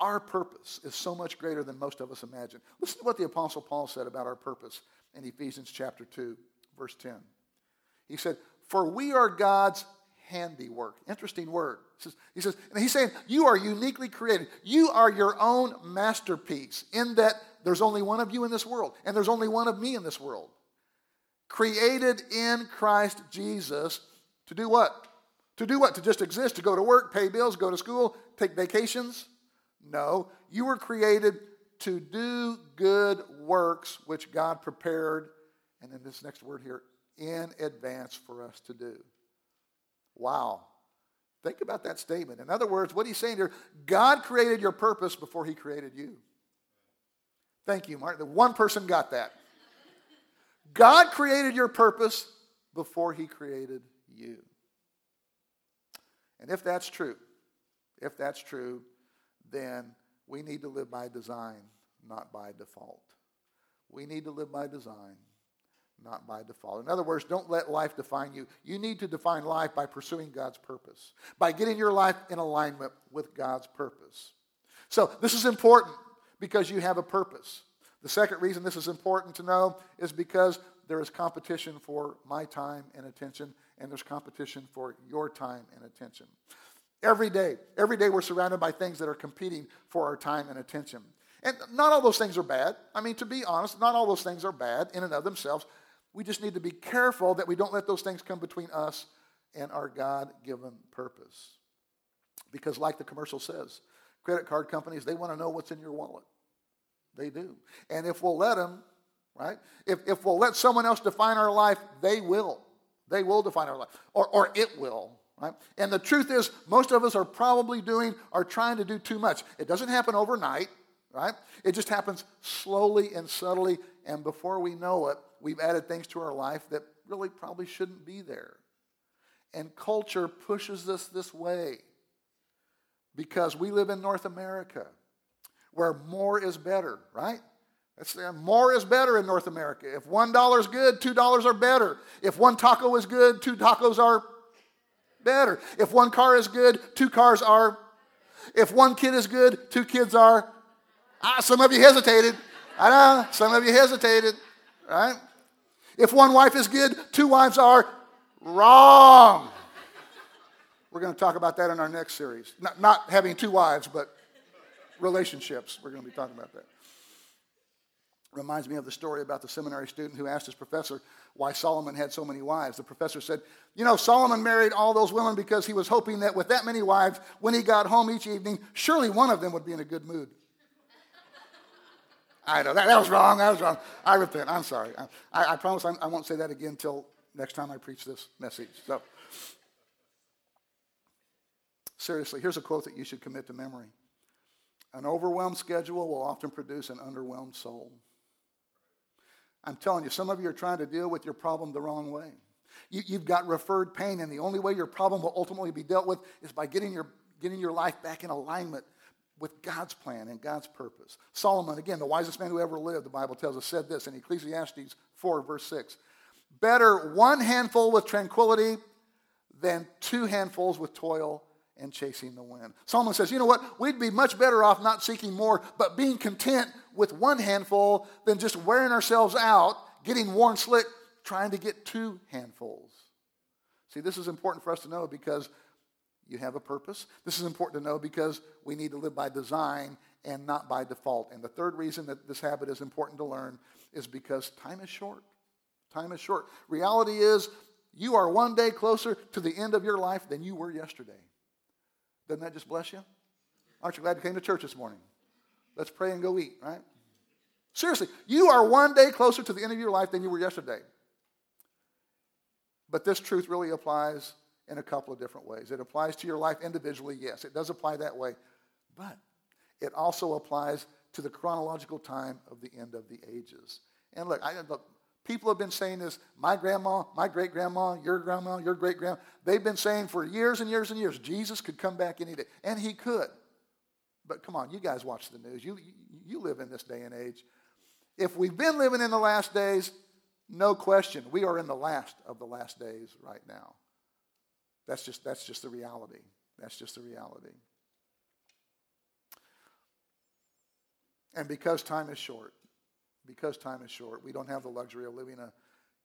Our 0.00 0.20
purpose 0.20 0.80
is 0.84 0.94
so 0.94 1.14
much 1.14 1.38
greater 1.38 1.64
than 1.64 1.78
most 1.78 2.00
of 2.00 2.10
us 2.12 2.22
imagine. 2.22 2.60
Listen 2.80 3.00
to 3.00 3.04
what 3.04 3.18
the 3.18 3.24
Apostle 3.24 3.62
Paul 3.62 3.86
said 3.86 4.06
about 4.06 4.26
our 4.26 4.36
purpose 4.36 4.80
in 5.14 5.24
Ephesians 5.24 5.70
chapter 5.70 6.04
2, 6.04 6.36
verse 6.78 6.94
10. 6.94 7.14
He 8.08 8.16
said, 8.16 8.36
for 8.68 8.88
we 8.88 9.12
are 9.12 9.28
God's 9.28 9.84
handiwork. 10.28 10.96
Interesting 11.08 11.50
word. 11.50 11.78
He 12.34 12.40
says, 12.40 12.56
and 12.72 12.80
he's 12.80 12.92
saying, 12.92 13.10
you 13.26 13.46
are 13.46 13.56
uniquely 13.56 14.08
created. 14.08 14.46
You 14.62 14.90
are 14.90 15.10
your 15.10 15.36
own 15.40 15.74
masterpiece 15.84 16.84
in 16.92 17.16
that 17.16 17.34
there's 17.64 17.82
only 17.82 18.02
one 18.02 18.20
of 18.20 18.30
you 18.32 18.44
in 18.44 18.50
this 18.50 18.64
world, 18.64 18.92
and 19.04 19.16
there's 19.16 19.28
only 19.28 19.48
one 19.48 19.66
of 19.66 19.80
me 19.80 19.96
in 19.96 20.04
this 20.04 20.20
world. 20.20 20.50
Created 21.48 22.22
in 22.30 22.68
Christ 22.70 23.22
Jesus 23.30 24.00
to 24.48 24.54
do 24.54 24.68
what? 24.68 25.06
To 25.58 25.66
do 25.66 25.78
what? 25.78 25.94
To 25.94 26.02
just 26.02 26.22
exist, 26.22 26.56
to 26.56 26.62
go 26.62 26.74
to 26.76 26.82
work, 26.82 27.12
pay 27.12 27.28
bills, 27.28 27.56
go 27.56 27.70
to 27.70 27.78
school, 27.78 28.16
take 28.36 28.54
vacations? 28.54 29.26
No. 29.88 30.28
You 30.50 30.64
were 30.64 30.76
created 30.76 31.38
to 31.80 32.00
do 32.00 32.58
good 32.76 33.22
works 33.40 33.98
which 34.06 34.32
God 34.32 34.62
prepared. 34.62 35.30
And 35.82 35.92
then 35.92 36.00
this 36.04 36.22
next 36.22 36.42
word 36.42 36.62
here 36.62 36.82
in 37.18 37.50
advance 37.60 38.14
for 38.14 38.44
us 38.44 38.60
to 38.66 38.74
do. 38.74 38.96
Wow. 40.16 40.62
Think 41.44 41.60
about 41.60 41.84
that 41.84 41.98
statement. 41.98 42.40
In 42.40 42.50
other 42.50 42.66
words, 42.66 42.94
what 42.94 43.06
he's 43.06 43.16
saying 43.16 43.36
here 43.36 43.52
God 43.86 44.22
created 44.22 44.60
your 44.60 44.72
purpose 44.72 45.14
before 45.14 45.44
he 45.44 45.54
created 45.54 45.92
you. 45.94 46.16
Thank 47.66 47.88
you, 47.88 47.98
Mark. 47.98 48.18
The 48.18 48.24
one 48.24 48.54
person 48.54 48.86
got 48.86 49.10
that. 49.10 49.32
God 50.72 51.10
created 51.10 51.54
your 51.54 51.68
purpose 51.68 52.30
before 52.74 53.12
he 53.12 53.26
created 53.26 53.82
you. 54.14 54.38
And 56.40 56.50
if 56.50 56.62
that's 56.62 56.88
true, 56.88 57.16
if 58.00 58.16
that's 58.16 58.42
true, 58.42 58.82
then 59.50 59.92
we 60.26 60.42
need 60.42 60.62
to 60.62 60.68
live 60.68 60.90
by 60.90 61.08
design, 61.08 61.60
not 62.08 62.32
by 62.32 62.52
default. 62.56 63.02
We 63.90 64.06
need 64.06 64.24
to 64.24 64.30
live 64.30 64.52
by 64.52 64.66
design, 64.66 65.16
not 66.04 66.26
by 66.26 66.42
default. 66.42 66.84
In 66.84 66.90
other 66.90 67.02
words, 67.02 67.24
don't 67.24 67.50
let 67.50 67.70
life 67.70 67.96
define 67.96 68.34
you. 68.34 68.46
You 68.64 68.78
need 68.78 69.00
to 69.00 69.08
define 69.08 69.44
life 69.44 69.74
by 69.74 69.86
pursuing 69.86 70.30
God's 70.30 70.58
purpose, 70.58 71.14
by 71.38 71.52
getting 71.52 71.78
your 71.78 71.92
life 71.92 72.16
in 72.30 72.38
alignment 72.38 72.92
with 73.10 73.34
God's 73.34 73.66
purpose. 73.66 74.32
So, 74.90 75.10
this 75.20 75.34
is 75.34 75.44
important 75.44 75.96
because 76.40 76.70
you 76.70 76.80
have 76.80 76.98
a 76.98 77.02
purpose. 77.02 77.62
The 78.02 78.08
second 78.08 78.40
reason 78.40 78.62
this 78.62 78.76
is 78.76 78.88
important 78.88 79.34
to 79.36 79.42
know 79.42 79.76
is 79.98 80.12
because 80.12 80.58
there 80.88 81.00
is 81.00 81.10
competition 81.10 81.78
for 81.80 82.16
my 82.26 82.44
time 82.44 82.84
and 82.94 83.06
attention, 83.06 83.54
and 83.78 83.90
there's 83.90 84.02
competition 84.02 84.66
for 84.72 84.96
your 85.08 85.28
time 85.28 85.62
and 85.76 85.84
attention. 85.84 86.26
Every 87.02 87.30
day, 87.30 87.56
every 87.76 87.96
day 87.96 88.08
we're 88.08 88.22
surrounded 88.22 88.58
by 88.58 88.72
things 88.72 88.98
that 88.98 89.08
are 89.08 89.14
competing 89.14 89.66
for 89.88 90.06
our 90.06 90.16
time 90.16 90.48
and 90.48 90.58
attention. 90.58 91.00
And 91.44 91.56
not 91.72 91.92
all 91.92 92.00
those 92.00 92.18
things 92.18 92.36
are 92.36 92.42
bad. 92.42 92.74
I 92.94 93.00
mean, 93.00 93.14
to 93.16 93.26
be 93.26 93.44
honest, 93.44 93.78
not 93.78 93.94
all 93.94 94.06
those 94.06 94.24
things 94.24 94.44
are 94.44 94.52
bad 94.52 94.88
in 94.94 95.04
and 95.04 95.12
of 95.12 95.22
themselves. 95.22 95.66
We 96.12 96.24
just 96.24 96.42
need 96.42 96.54
to 96.54 96.60
be 96.60 96.72
careful 96.72 97.34
that 97.34 97.46
we 97.46 97.54
don't 97.54 97.72
let 97.72 97.86
those 97.86 98.02
things 98.02 98.22
come 98.22 98.40
between 98.40 98.68
us 98.72 99.06
and 99.54 99.70
our 99.70 99.88
God 99.88 100.30
given 100.44 100.72
purpose. 100.90 101.58
Because, 102.50 102.78
like 102.78 102.98
the 102.98 103.04
commercial 103.04 103.38
says, 103.38 103.82
credit 104.24 104.46
card 104.46 104.68
companies, 104.68 105.04
they 105.04 105.14
want 105.14 105.32
to 105.32 105.38
know 105.38 105.50
what's 105.50 105.70
in 105.70 105.80
your 105.80 105.92
wallet. 105.92 106.24
They 107.16 107.30
do. 107.30 107.56
And 107.90 108.06
if 108.06 108.22
we'll 108.22 108.38
let 108.38 108.56
them, 108.56 108.82
right? 109.38 109.58
If, 109.86 110.00
if 110.06 110.24
we'll 110.24 110.38
let 110.38 110.56
someone 110.56 110.86
else 110.86 111.00
define 111.00 111.36
our 111.36 111.52
life, 111.52 111.78
they 112.00 112.20
will. 112.20 112.60
They 113.10 113.22
will 113.22 113.42
define 113.42 113.68
our 113.68 113.76
life, 113.76 113.88
or, 114.14 114.28
or 114.28 114.50
it 114.54 114.78
will. 114.78 115.12
Right? 115.40 115.54
And 115.78 115.92
the 115.92 115.98
truth 115.98 116.30
is, 116.30 116.50
most 116.66 116.90
of 116.90 117.04
us 117.04 117.14
are 117.14 117.24
probably 117.24 117.80
doing 117.80 118.14
or 118.32 118.44
trying 118.44 118.76
to 118.78 118.84
do 118.84 118.98
too 118.98 119.18
much. 119.18 119.44
It 119.58 119.68
doesn't 119.68 119.88
happen 119.88 120.14
overnight, 120.14 120.68
right? 121.12 121.34
It 121.64 121.72
just 121.72 121.88
happens 121.88 122.24
slowly 122.42 123.14
and 123.14 123.28
subtly, 123.28 123.78
and 124.04 124.24
before 124.24 124.58
we 124.58 124.74
know 124.74 125.08
it, 125.08 125.18
we've 125.40 125.60
added 125.60 125.86
things 125.86 126.06
to 126.08 126.20
our 126.20 126.34
life 126.34 126.62
that 126.70 126.82
really 127.06 127.28
probably 127.28 127.66
shouldn't 127.66 128.04
be 128.04 128.20
there. 128.20 128.56
And 129.54 129.74
culture 129.74 130.28
pushes 130.28 130.88
us 130.88 131.06
this 131.06 131.32
way 131.32 131.76
because 133.14 133.56
we 133.56 133.70
live 133.70 133.90
in 133.90 134.02
North 134.02 134.24
America 134.24 134.86
where 135.72 135.94
more 135.94 136.42
is 136.42 136.56
better, 136.56 136.98
right? 137.12 137.40
That's, 137.98 138.16
uh, 138.16 138.32
more 138.32 138.72
is 138.72 138.84
better 138.84 139.18
in 139.18 139.26
North 139.26 139.48
America. 139.48 139.92
If 139.94 140.06
one 140.06 140.32
dollar 140.32 140.60
is 140.60 140.68
good, 140.68 141.00
two 141.00 141.12
dollars 141.12 141.44
are 141.44 141.52
better. 141.52 141.98
If 142.22 142.38
one 142.38 142.56
taco 142.56 142.94
is 142.94 143.06
good, 143.06 143.42
two 143.42 143.56
tacos 143.56 143.98
are 143.98 144.22
better. 145.24 145.60
If 145.78 145.92
one 145.92 146.10
car 146.10 146.36
is 146.36 146.46
good, 146.46 146.78
two 146.94 147.10
cars 147.10 147.42
are. 147.42 147.78
If 148.54 148.72
one 148.72 148.94
kid 148.94 149.14
is 149.14 149.26
good, 149.26 149.70
two 149.70 149.84
kids 149.84 150.14
are. 150.14 150.48
Ah, 151.22 151.38
some 151.40 151.60
of 151.60 151.72
you 151.72 151.80
hesitated. 151.80 152.36
I 152.78 152.90
know, 152.90 153.26
some 153.32 153.52
of 153.52 153.64
you 153.64 153.72
hesitated, 153.72 154.34
right? 154.88 155.16
If 155.96 156.12
one 156.12 156.32
wife 156.32 156.54
is 156.54 156.68
good, 156.68 156.94
two 157.10 157.26
wives 157.26 157.58
are 157.58 157.84
wrong. 158.40 159.48
We're 160.92 161.00
going 161.00 161.12
to 161.12 161.18
talk 161.18 161.34
about 161.34 161.56
that 161.56 161.70
in 161.70 161.80
our 161.80 161.88
next 161.88 162.14
series. 162.14 162.54
Not, 162.60 162.80
not 162.80 163.10
having 163.10 163.34
two 163.34 163.50
wives, 163.50 163.88
but 163.88 164.14
relationships. 165.00 165.80
We're 165.82 165.90
going 165.90 166.04
to 166.04 166.08
be 166.08 166.14
talking 166.14 166.36
about 166.36 166.52
that. 166.54 166.64
Reminds 168.32 168.68
me 168.68 168.76
of 168.76 168.84
the 168.84 168.92
story 168.92 169.22
about 169.22 169.40
the 169.40 169.48
seminary 169.48 169.88
student 169.88 170.18
who 170.18 170.26
asked 170.26 170.46
his 170.46 170.54
professor 170.54 171.00
why 171.34 171.52
Solomon 171.52 171.94
had 171.94 172.12
so 172.12 172.24
many 172.26 172.42
wives. 172.42 172.76
The 172.76 172.82
professor 172.82 173.22
said, 173.22 173.40
You 173.74 173.84
know, 173.84 173.96
Solomon 173.96 174.42
married 174.42 174.72
all 174.72 174.92
those 174.92 175.12
women 175.12 175.34
because 175.34 175.64
he 175.64 175.72
was 175.72 175.88
hoping 175.88 176.20
that 176.20 176.36
with 176.36 176.48
that 176.48 176.66
many 176.66 176.82
wives, 176.82 177.20
when 177.40 177.54
he 177.54 177.62
got 177.62 177.86
home 177.86 178.10
each 178.10 178.26
evening, 178.26 178.58
surely 178.74 179.08
one 179.08 179.30
of 179.30 179.40
them 179.40 179.52
would 179.52 179.64
be 179.64 179.72
in 179.72 179.80
a 179.80 179.84
good 179.84 180.04
mood. 180.04 180.28
I 182.46 182.62
know, 182.62 182.74
that, 182.74 182.86
that 182.86 182.98
was 182.98 183.08
wrong. 183.08 183.38
That 183.38 183.50
was 183.50 183.62
wrong. 183.62 183.78
I 184.04 184.16
repent. 184.16 184.50
I'm 184.50 184.62
sorry. 184.62 184.92
I, 185.32 185.54
I 185.54 185.56
promise 185.56 185.86
I, 185.86 185.94
I 186.02 186.06
won't 186.06 186.26
say 186.26 186.36
that 186.36 186.50
again 186.50 186.70
until 186.70 187.06
next 187.34 187.54
time 187.54 187.70
I 187.70 187.78
preach 187.78 188.04
this 188.04 188.28
message. 188.38 188.68
So, 188.86 189.00
seriously, 191.96 192.42
here's 192.42 192.58
a 192.58 192.62
quote 192.62 192.84
that 192.84 192.96
you 192.96 193.04
should 193.04 193.22
commit 193.22 193.46
to 193.46 193.54
memory 193.54 193.88
An 194.92 195.06
overwhelmed 195.06 195.56
schedule 195.56 196.06
will 196.08 196.22
often 196.22 196.50
produce 196.50 196.90
an 196.90 196.98
underwhelmed 196.98 197.56
soul. 197.56 197.90
I'm 199.68 199.76
telling 199.76 200.04
you, 200.04 200.10
some 200.10 200.30
of 200.30 200.40
you 200.40 200.48
are 200.48 200.54
trying 200.54 200.78
to 200.78 200.86
deal 200.86 201.08
with 201.08 201.24
your 201.24 201.34
problem 201.34 201.72
the 201.72 201.80
wrong 201.80 202.10
way. 202.10 202.30
You, 202.90 203.02
have 203.12 203.26
got 203.26 203.46
referred 203.46 203.92
pain, 203.92 204.20
and 204.20 204.32
the 204.32 204.38
only 204.38 204.58
way 204.58 204.72
your 204.72 204.86
problem 204.86 205.22
will 205.22 205.34
ultimately 205.36 205.70
be 205.70 205.82
dealt 205.82 206.06
with 206.06 206.18
is 206.42 206.52
by 206.52 206.66
getting 206.66 206.92
your, 206.92 207.06
getting 207.40 207.60
your 207.60 207.72
life 207.72 208.02
back 208.02 208.24
in 208.24 208.30
alignment 208.30 208.84
with 209.38 209.60
God's 209.62 209.94
plan 209.94 210.28
and 210.28 210.40
God's 210.40 210.66
purpose. 210.66 211.18
Solomon, 211.34 211.78
again, 211.78 211.98
the 211.98 212.06
wisest 212.06 212.40
man 212.40 212.48
who 212.48 212.60
ever 212.60 212.78
lived, 212.78 213.04
the 213.04 213.10
Bible 213.10 213.34
tells 213.34 213.56
us, 213.56 213.66
said 213.66 213.88
this 213.88 214.06
in 214.06 214.14
Ecclesiastes 214.14 214.96
4, 215.16 215.42
verse 215.42 215.64
6 215.64 215.98
Better 216.60 217.12
one 217.14 217.40
handful 217.40 217.92
with 217.92 218.06
tranquility 218.06 218.78
than 219.60 219.86
two 220.00 220.24
handfuls 220.24 220.78
with 220.78 220.94
toil 220.94 221.42
and 221.78 221.92
chasing 221.92 222.34
the 222.34 222.42
wind. 222.42 222.74
Solomon 222.86 223.14
says, 223.14 223.30
you 223.30 223.38
know 223.38 223.46
what? 223.46 223.80
We'd 223.80 223.98
be 223.98 224.10
much 224.10 224.38
better 224.38 224.64
off 224.64 224.82
not 224.82 225.02
seeking 225.02 225.32
more, 225.32 225.62
but 225.78 225.96
being 225.96 226.18
content 226.18 226.68
with 226.94 227.12
one 227.12 227.38
handful 227.38 228.08
than 228.26 228.38
just 228.38 228.56
wearing 228.56 228.92
ourselves 228.92 229.34
out, 229.36 229.76
getting 230.04 230.34
worn 230.34 230.56
slick, 230.56 230.86
trying 231.24 231.50
to 231.52 231.58
get 231.58 231.84
two 231.84 232.18
handfuls. 232.30 232.90
See, 233.92 234.00
this 234.00 234.18
is 234.18 234.28
important 234.28 234.64
for 234.64 234.72
us 234.72 234.80
to 234.80 234.88
know 234.88 235.06
because 235.06 235.48
you 236.28 236.38
have 236.38 236.54
a 236.54 236.60
purpose. 236.60 237.06
This 237.24 237.38
is 237.38 237.46
important 237.46 237.82
to 237.82 237.88
know 237.88 237.98
because 237.98 238.40
we 238.64 238.74
need 238.74 238.90
to 238.90 238.98
live 238.98 239.14
by 239.14 239.28
design 239.28 239.96
and 240.24 240.46
not 240.46 240.68
by 240.68 240.84
default. 240.84 241.32
And 241.32 241.42
the 241.42 241.48
third 241.48 241.74
reason 241.76 242.06
that 242.06 242.28
this 242.28 242.40
habit 242.40 242.68
is 242.68 242.80
important 242.80 243.18
to 243.18 243.24
learn 243.24 243.58
is 243.92 244.06
because 244.06 244.50
time 244.62 244.80
is 244.80 244.90
short. 244.90 245.22
Time 245.92 246.12
is 246.12 246.20
short. 246.20 246.46
Reality 246.68 247.18
is, 247.18 247.48
you 247.94 248.14
are 248.14 248.28
one 248.28 248.54
day 248.54 248.70
closer 248.70 249.16
to 249.32 249.40
the 249.40 249.56
end 249.56 249.74
of 249.74 249.84
your 249.84 249.98
life 249.98 250.28
than 250.28 250.44
you 250.44 250.54
were 250.54 250.70
yesterday. 250.70 251.12
Doesn't 252.28 252.42
that 252.42 252.52
just 252.52 252.68
bless 252.68 252.92
you? 252.92 253.02
Aren't 253.82 253.96
you 253.96 254.02
glad 254.02 254.16
you 254.16 254.22
came 254.22 254.34
to 254.34 254.40
church 254.40 254.62
this 254.62 254.76
morning? 254.76 254.98
Let's 255.76 255.90
pray 255.90 256.12
and 256.12 256.20
go 256.20 256.38
eat, 256.38 256.54
right? 256.62 256.80
Seriously, 257.72 258.08
you 258.26 258.48
are 258.48 258.68
one 258.68 258.94
day 258.94 259.10
closer 259.10 259.42
to 259.42 259.52
the 259.52 259.62
end 259.62 259.72
of 259.72 259.78
your 259.78 259.90
life 259.90 260.10
than 260.10 260.22
you 260.22 260.30
were 260.30 260.38
yesterday. 260.38 260.78
But 262.90 263.04
this 263.04 263.20
truth 263.20 263.48
really 263.48 263.70
applies 263.70 264.32
in 264.68 264.78
a 264.78 264.82
couple 264.82 265.12
of 265.12 265.20
different 265.20 265.46
ways. 265.46 265.70
It 265.70 265.80
applies 265.80 266.16
to 266.16 266.26
your 266.26 266.38
life 266.38 266.58
individually, 266.62 267.16
yes, 267.18 267.44
it 267.44 267.54
does 267.54 267.70
apply 267.70 267.96
that 267.98 268.16
way, 268.16 268.34
but 268.96 269.16
it 269.80 269.94
also 269.94 270.34
applies 270.34 270.86
to 271.12 271.22
the 271.22 271.30
chronological 271.30 271.98
time 271.98 272.38
of 272.50 272.60
the 272.60 272.70
end 272.78 272.94
of 272.94 273.08
the 273.08 273.18
ages. 273.32 273.80
And 274.14 274.28
look, 274.28 274.40
I, 274.42 274.60
look 274.68 274.84
people 275.28 275.50
have 275.50 275.58
been 275.58 275.70
saying 275.70 276.00
this. 276.00 276.18
My 276.36 276.56
grandma, 276.56 277.04
my 277.14 277.28
great 277.28 277.52
grandma, 277.52 277.96
your 278.02 278.18
grandma, 278.18 278.56
your 278.56 278.74
great 278.74 278.96
grandma, 278.96 279.18
they've 279.44 279.62
been 279.62 279.76
saying 279.76 280.08
for 280.08 280.24
years 280.24 280.60
and 280.60 280.68
years 280.68 280.90
and 280.90 280.98
years 280.98 281.18
Jesus 281.18 281.60
could 281.60 281.78
come 281.78 281.96
back 281.96 282.20
any 282.20 282.34
day. 282.34 282.44
And 282.64 282.80
he 282.80 282.94
could. 282.94 283.28
But 284.26 284.42
come 284.42 284.56
on, 284.56 284.70
you 284.70 284.80
guys 284.80 285.04
watch 285.04 285.30
the 285.30 285.38
news. 285.38 285.62
You, 285.62 285.78
you 286.26 286.40
live 286.40 286.60
in 286.60 286.70
this 286.70 286.82
day 286.82 287.02
and 287.02 287.14
age. 287.14 287.44
If 288.16 288.36
we've 288.36 288.56
been 288.56 288.78
living 288.78 289.00
in 289.00 289.10
the 289.10 289.18
last 289.18 289.54
days, 289.54 289.92
no 290.48 290.74
question, 290.74 291.24
we 291.30 291.44
are 291.44 291.58
in 291.58 291.66
the 291.66 291.76
last 291.76 292.16
of 292.26 292.38
the 292.38 292.46
last 292.46 292.80
days 292.80 293.14
right 293.22 293.42
now. 293.46 293.74
That's 294.86 295.04
just, 295.04 295.22
that's 295.22 295.46
just 295.46 295.62
the 295.62 295.68
reality. 295.68 296.20
That's 296.58 296.76
just 296.76 296.94
the 296.94 297.02
reality. 297.02 297.54
And 301.34 301.46
because 301.46 301.82
time 301.82 302.08
is 302.08 302.18
short, 302.18 302.54
because 303.28 303.56
time 303.56 303.82
is 303.82 303.90
short, 303.90 304.24
we 304.24 304.32
don't 304.32 304.48
have 304.48 304.62
the 304.62 304.68
luxury 304.68 305.04
of 305.04 305.14
living 305.14 305.38
a 305.38 305.52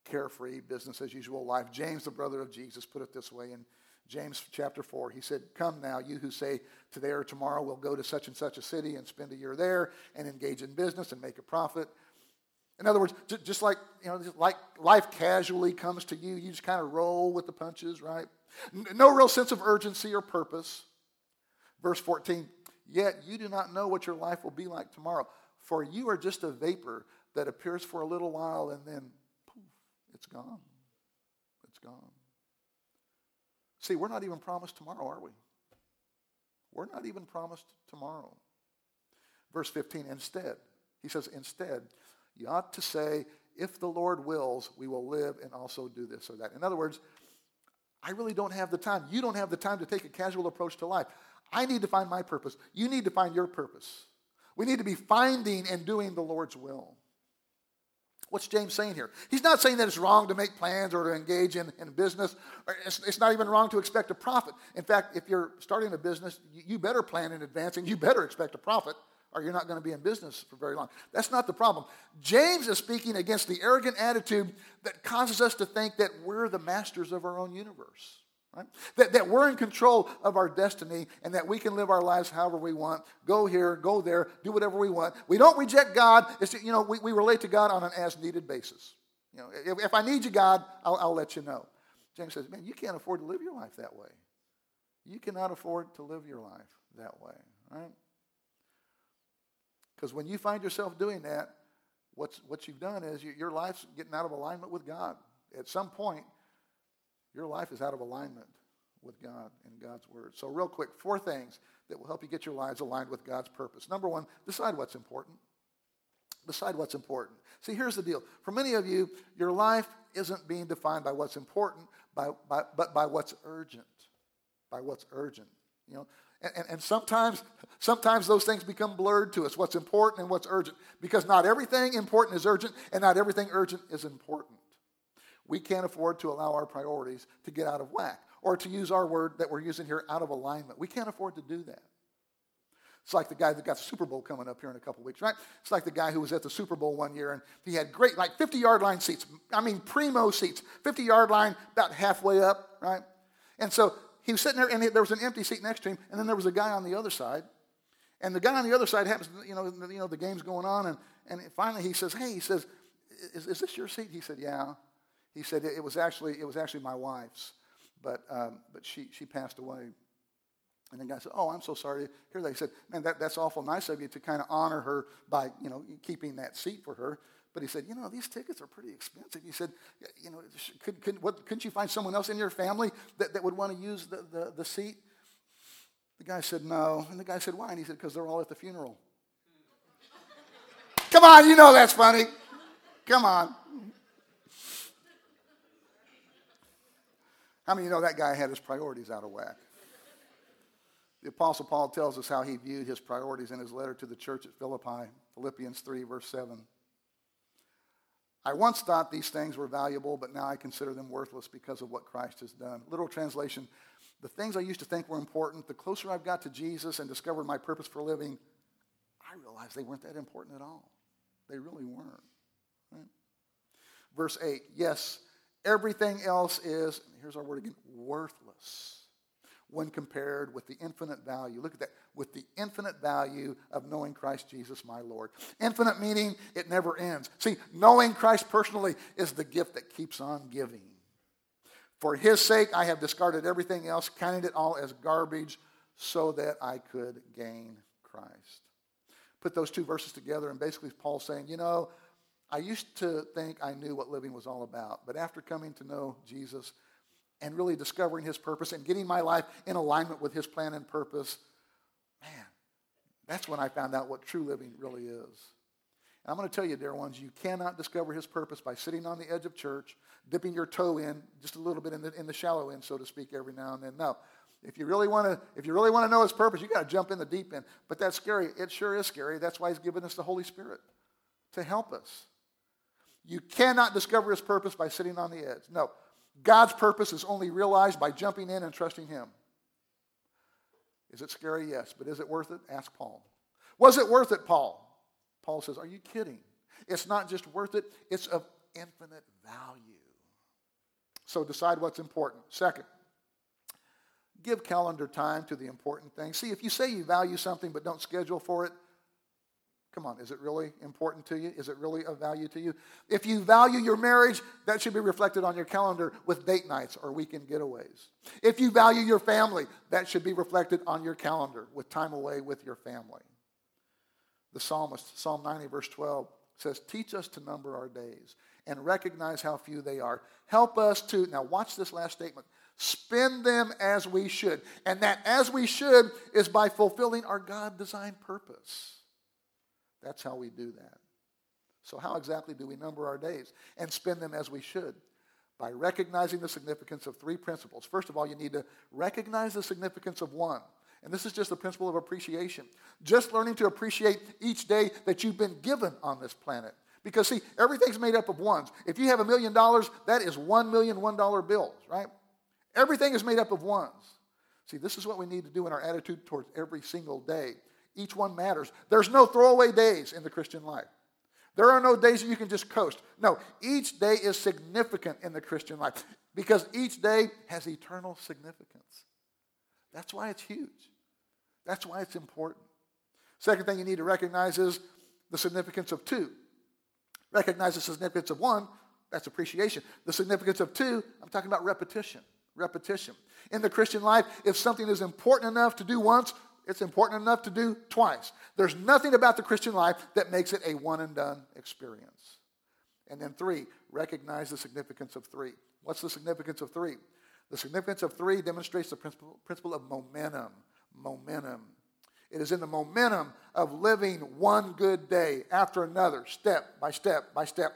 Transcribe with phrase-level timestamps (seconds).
[0.05, 1.71] carefree, business as usual life.
[1.71, 3.65] James, the brother of Jesus, put it this way in
[4.07, 5.09] James chapter 4.
[5.09, 6.59] He said, Come now, you who say
[6.91, 9.55] today or tomorrow we'll go to such and such a city and spend a year
[9.55, 11.87] there and engage in business and make a profit.
[12.79, 16.63] In other words, just like, you know, like life casually comes to you, you just
[16.63, 18.25] kind of roll with the punches, right?
[18.93, 20.83] No real sense of urgency or purpose.
[21.81, 22.47] Verse 14,
[22.89, 25.27] yet you do not know what your life will be like tomorrow,
[25.63, 29.09] for you are just a vapor that appears for a little while and then
[29.47, 29.63] poof,
[30.13, 30.59] it's gone.
[31.67, 32.11] It's gone.
[33.79, 35.31] See, we're not even promised tomorrow, are we?
[36.73, 38.35] We're not even promised tomorrow.
[39.53, 40.55] Verse 15, instead,
[41.01, 41.81] he says, instead,
[42.35, 46.29] you ought to say, if the Lord wills, we will live and also do this
[46.29, 46.53] or that.
[46.55, 46.99] In other words,
[48.01, 49.05] I really don't have the time.
[49.11, 51.07] You don't have the time to take a casual approach to life.
[51.51, 52.57] I need to find my purpose.
[52.73, 54.05] You need to find your purpose.
[54.55, 56.95] We need to be finding and doing the Lord's will.
[58.29, 59.11] What's James saying here?
[59.29, 62.35] He's not saying that it's wrong to make plans or to engage in, in business.
[62.83, 64.55] It's, it's, not even wrong to expect a profit.
[64.75, 67.95] In fact, if you're starting a business, you, you better plan in advance and you
[67.95, 68.95] better expect a profit
[69.33, 70.89] or you're not going to be in business for very long.
[71.11, 71.85] That's not the problem.
[72.21, 76.57] James is speaking against the arrogant attitude that causes us to think that we're the
[76.57, 78.22] masters of our own universe.
[78.55, 78.67] Right?
[78.97, 82.29] That, that we're in control of our destiny and that we can live our lives
[82.29, 85.15] however we want, go here, go there, do whatever we want.
[85.27, 86.25] We don't reject God.
[86.39, 88.95] It's, you know, we, we relate to God on an as needed basis.
[89.33, 91.65] You know, if, if I need you, God, I'll, I'll let you know.
[92.15, 94.09] James says, man, you can't afford to live your life that way.
[95.05, 96.61] You cannot afford to live your life
[96.97, 97.33] that way,
[97.71, 97.91] right?
[99.95, 101.55] Because when you find yourself doing that,
[102.13, 105.15] what's, what you've done is you, your life's getting out of alignment with God.
[105.57, 106.23] At some point,
[107.33, 108.47] your life is out of alignment
[109.01, 110.33] with God and God's Word.
[110.35, 113.49] So, real quick, four things that will help you get your lives aligned with God's
[113.49, 113.89] purpose.
[113.89, 115.37] Number one, decide what's important.
[116.47, 117.37] Decide what's important.
[117.61, 118.21] See, here's the deal.
[118.43, 122.93] For many of you, your life isn't being defined by what's important, by, by, but
[122.93, 123.85] by what's urgent.
[124.69, 125.47] By what's urgent.
[125.87, 126.07] You know,
[126.41, 127.43] and, and, sometimes,
[127.79, 131.93] sometimes those things become blurred to us, what's important and what's urgent, because not everything
[131.93, 134.57] important is urgent, and not everything urgent is important.
[135.47, 138.91] We can't afford to allow our priorities to get out of whack, or to use
[138.91, 140.79] our word that we're using here, out of alignment.
[140.79, 141.83] We can't afford to do that.
[143.03, 145.03] It's like the guy that got the Super Bowl coming up here in a couple
[145.03, 145.35] weeks, right?
[145.61, 147.91] It's like the guy who was at the Super Bowl one year and he had
[147.91, 149.25] great, like 50 yard line seats.
[149.51, 153.01] I mean, primo seats, 50 yard line, about halfway up, right?
[153.59, 155.97] And so he was sitting there and there was an empty seat next to him,
[156.11, 157.43] and then there was a guy on the other side.
[158.21, 160.65] And the guy on the other side happens, you know, you know the game's going
[160.65, 162.65] on, and, and finally he says, Hey, he says,
[163.33, 164.07] is, is this your seat?
[164.11, 164.75] He said, Yeah.
[165.33, 167.53] He said, It was actually, it was actually my wife's,
[168.01, 169.89] but, um, but she, she passed away.
[170.91, 172.49] And the guy said, Oh, I'm so sorry to hear that.
[172.49, 175.51] He said, Man, that, that's awful nice of you to kind of honor her by,
[175.61, 177.19] you know, keeping that seat for her.
[177.53, 179.41] But he said, You know, these tickets are pretty expensive.
[179.43, 179.71] He said,
[180.21, 180.41] You know,
[180.83, 183.75] could, could, what, couldn't you find someone else in your family that, that would want
[183.75, 184.97] to use the, the, the seat?
[186.19, 187.07] The guy said, No.
[187.09, 187.69] And the guy said, Why?
[187.69, 188.97] And he said, Because they're all at the funeral.
[191.11, 192.25] Come on, you know that's funny.
[193.05, 193.55] Come on.
[197.65, 199.55] How many you know that guy had his priorities out of whack?
[201.21, 204.15] The Apostle Paul tells us how he viewed his priorities in his letter to the
[204.15, 206.59] church at Philippi, Philippians 3, verse 7.
[208.45, 211.91] I once thought these things were valuable, but now I consider them worthless because of
[211.91, 212.81] what Christ has done.
[212.89, 213.69] Literal translation
[214.21, 217.07] The things I used to think were important, the closer I've got to Jesus and
[217.07, 218.37] discovered my purpose for living,
[219.21, 220.91] I realized they weren't that important at all.
[221.49, 222.23] They really weren't.
[222.91, 223.07] Right?
[224.15, 225.19] Verse 8 Yes,
[225.65, 229.03] everything else is, here's our word again, worthless
[229.73, 231.59] when compared with the infinite value.
[231.59, 231.89] Look at that.
[232.15, 235.31] With the infinite value of knowing Christ Jesus, my Lord.
[235.59, 237.29] Infinite meaning it never ends.
[237.39, 240.81] See, knowing Christ personally is the gift that keeps on giving.
[241.99, 245.57] For his sake, I have discarded everything else, counted it all as garbage,
[245.95, 248.61] so that I could gain Christ.
[249.41, 251.89] Put those two verses together, and basically, Paul's saying, you know,
[252.53, 255.83] I used to think I knew what living was all about, but after coming to
[255.83, 256.71] know Jesus,
[257.41, 260.87] and really discovering his purpose and getting my life in alignment with his plan and
[260.87, 261.37] purpose,
[262.21, 262.45] man,
[263.27, 265.39] that's when I found out what true living really is.
[266.23, 269.07] And I'm going to tell you, dear ones, you cannot discover his purpose by sitting
[269.07, 269.97] on the edge of church,
[270.29, 272.99] dipping your toe in just a little bit in the, in the shallow end, so
[272.99, 273.93] to speak, every now and then.
[273.97, 274.15] No.
[274.61, 276.87] If you really want to, if you really want to know his purpose, you got
[276.87, 277.65] to jump in the deep end.
[277.89, 278.49] But that's scary.
[278.57, 279.39] It sure is scary.
[279.39, 280.79] That's why he's given us the Holy Spirit
[281.53, 282.27] to help us.
[283.25, 285.63] You cannot discover his purpose by sitting on the edge.
[285.71, 285.91] No.
[286.41, 289.27] God's purpose is only realized by jumping in and trusting Him.
[291.11, 291.69] Is it scary?
[291.69, 291.93] Yes.
[291.97, 292.59] But is it worth it?
[292.69, 293.23] Ask Paul.
[293.77, 294.79] Was it worth it, Paul?
[295.43, 296.39] Paul says, Are you kidding?
[296.87, 299.93] It's not just worth it, it's of infinite value.
[301.25, 302.43] So decide what's important.
[302.49, 302.83] Second,
[304.43, 306.37] give calendar time to the important things.
[306.37, 308.73] See, if you say you value something but don't schedule for it,
[309.93, 311.53] Come on, is it really important to you?
[311.55, 312.73] Is it really of value to you?
[313.09, 316.97] If you value your marriage, that should be reflected on your calendar with date nights
[317.01, 318.07] or weekend getaways.
[318.41, 322.41] If you value your family, that should be reflected on your calendar with time away
[322.41, 323.21] with your family.
[324.53, 326.27] The psalmist, Psalm 90, verse 12,
[326.57, 330.21] says, Teach us to number our days and recognize how few they are.
[330.47, 334.61] Help us to, now watch this last statement, spend them as we should.
[334.87, 339.02] And that as we should is by fulfilling our God designed purpose.
[340.03, 340.97] That's how we do that.
[341.83, 344.95] So, how exactly do we number our days and spend them as we should?
[345.59, 347.85] By recognizing the significance of three principles.
[347.85, 350.61] First of all, you need to recognize the significance of one.
[351.03, 352.65] And this is just the principle of appreciation.
[353.03, 356.73] Just learning to appreciate each day that you've been given on this planet.
[357.03, 358.71] Because, see, everything's made up of ones.
[358.87, 362.07] If you have a million dollars, that is one million one dollar bills, right?
[362.75, 363.91] Everything is made up of ones.
[364.65, 367.55] See, this is what we need to do in our attitude towards every single day.
[367.95, 368.71] Each one matters.
[368.89, 370.85] There's no throwaway days in the Christian life.
[371.55, 372.99] There are no days that you can just coast.
[373.21, 376.03] No, each day is significant in the Christian life
[376.33, 379.05] because each day has eternal significance.
[379.93, 380.89] That's why it's huge.
[381.65, 382.65] That's why it's important.
[383.37, 384.79] Second thing you need to recognize is
[385.29, 386.31] the significance of two.
[387.31, 388.67] Recognize the significance of one,
[389.11, 389.83] that's appreciation.
[390.05, 392.21] The significance of two, I'm talking about repetition.
[392.55, 393.15] Repetition.
[393.51, 396.33] In the Christian life, if something is important enough to do once,
[396.67, 398.31] it's important enough to do twice.
[398.55, 402.37] There's nothing about the Christian life that makes it a one and done experience.
[403.09, 405.51] And then three, recognize the significance of three.
[405.83, 406.95] What's the significance of three?
[407.51, 410.49] The significance of three demonstrates the principle, principle of momentum.
[410.95, 411.61] Momentum.
[412.31, 417.33] It is in the momentum of living one good day after another, step by step
[417.35, 417.73] by step.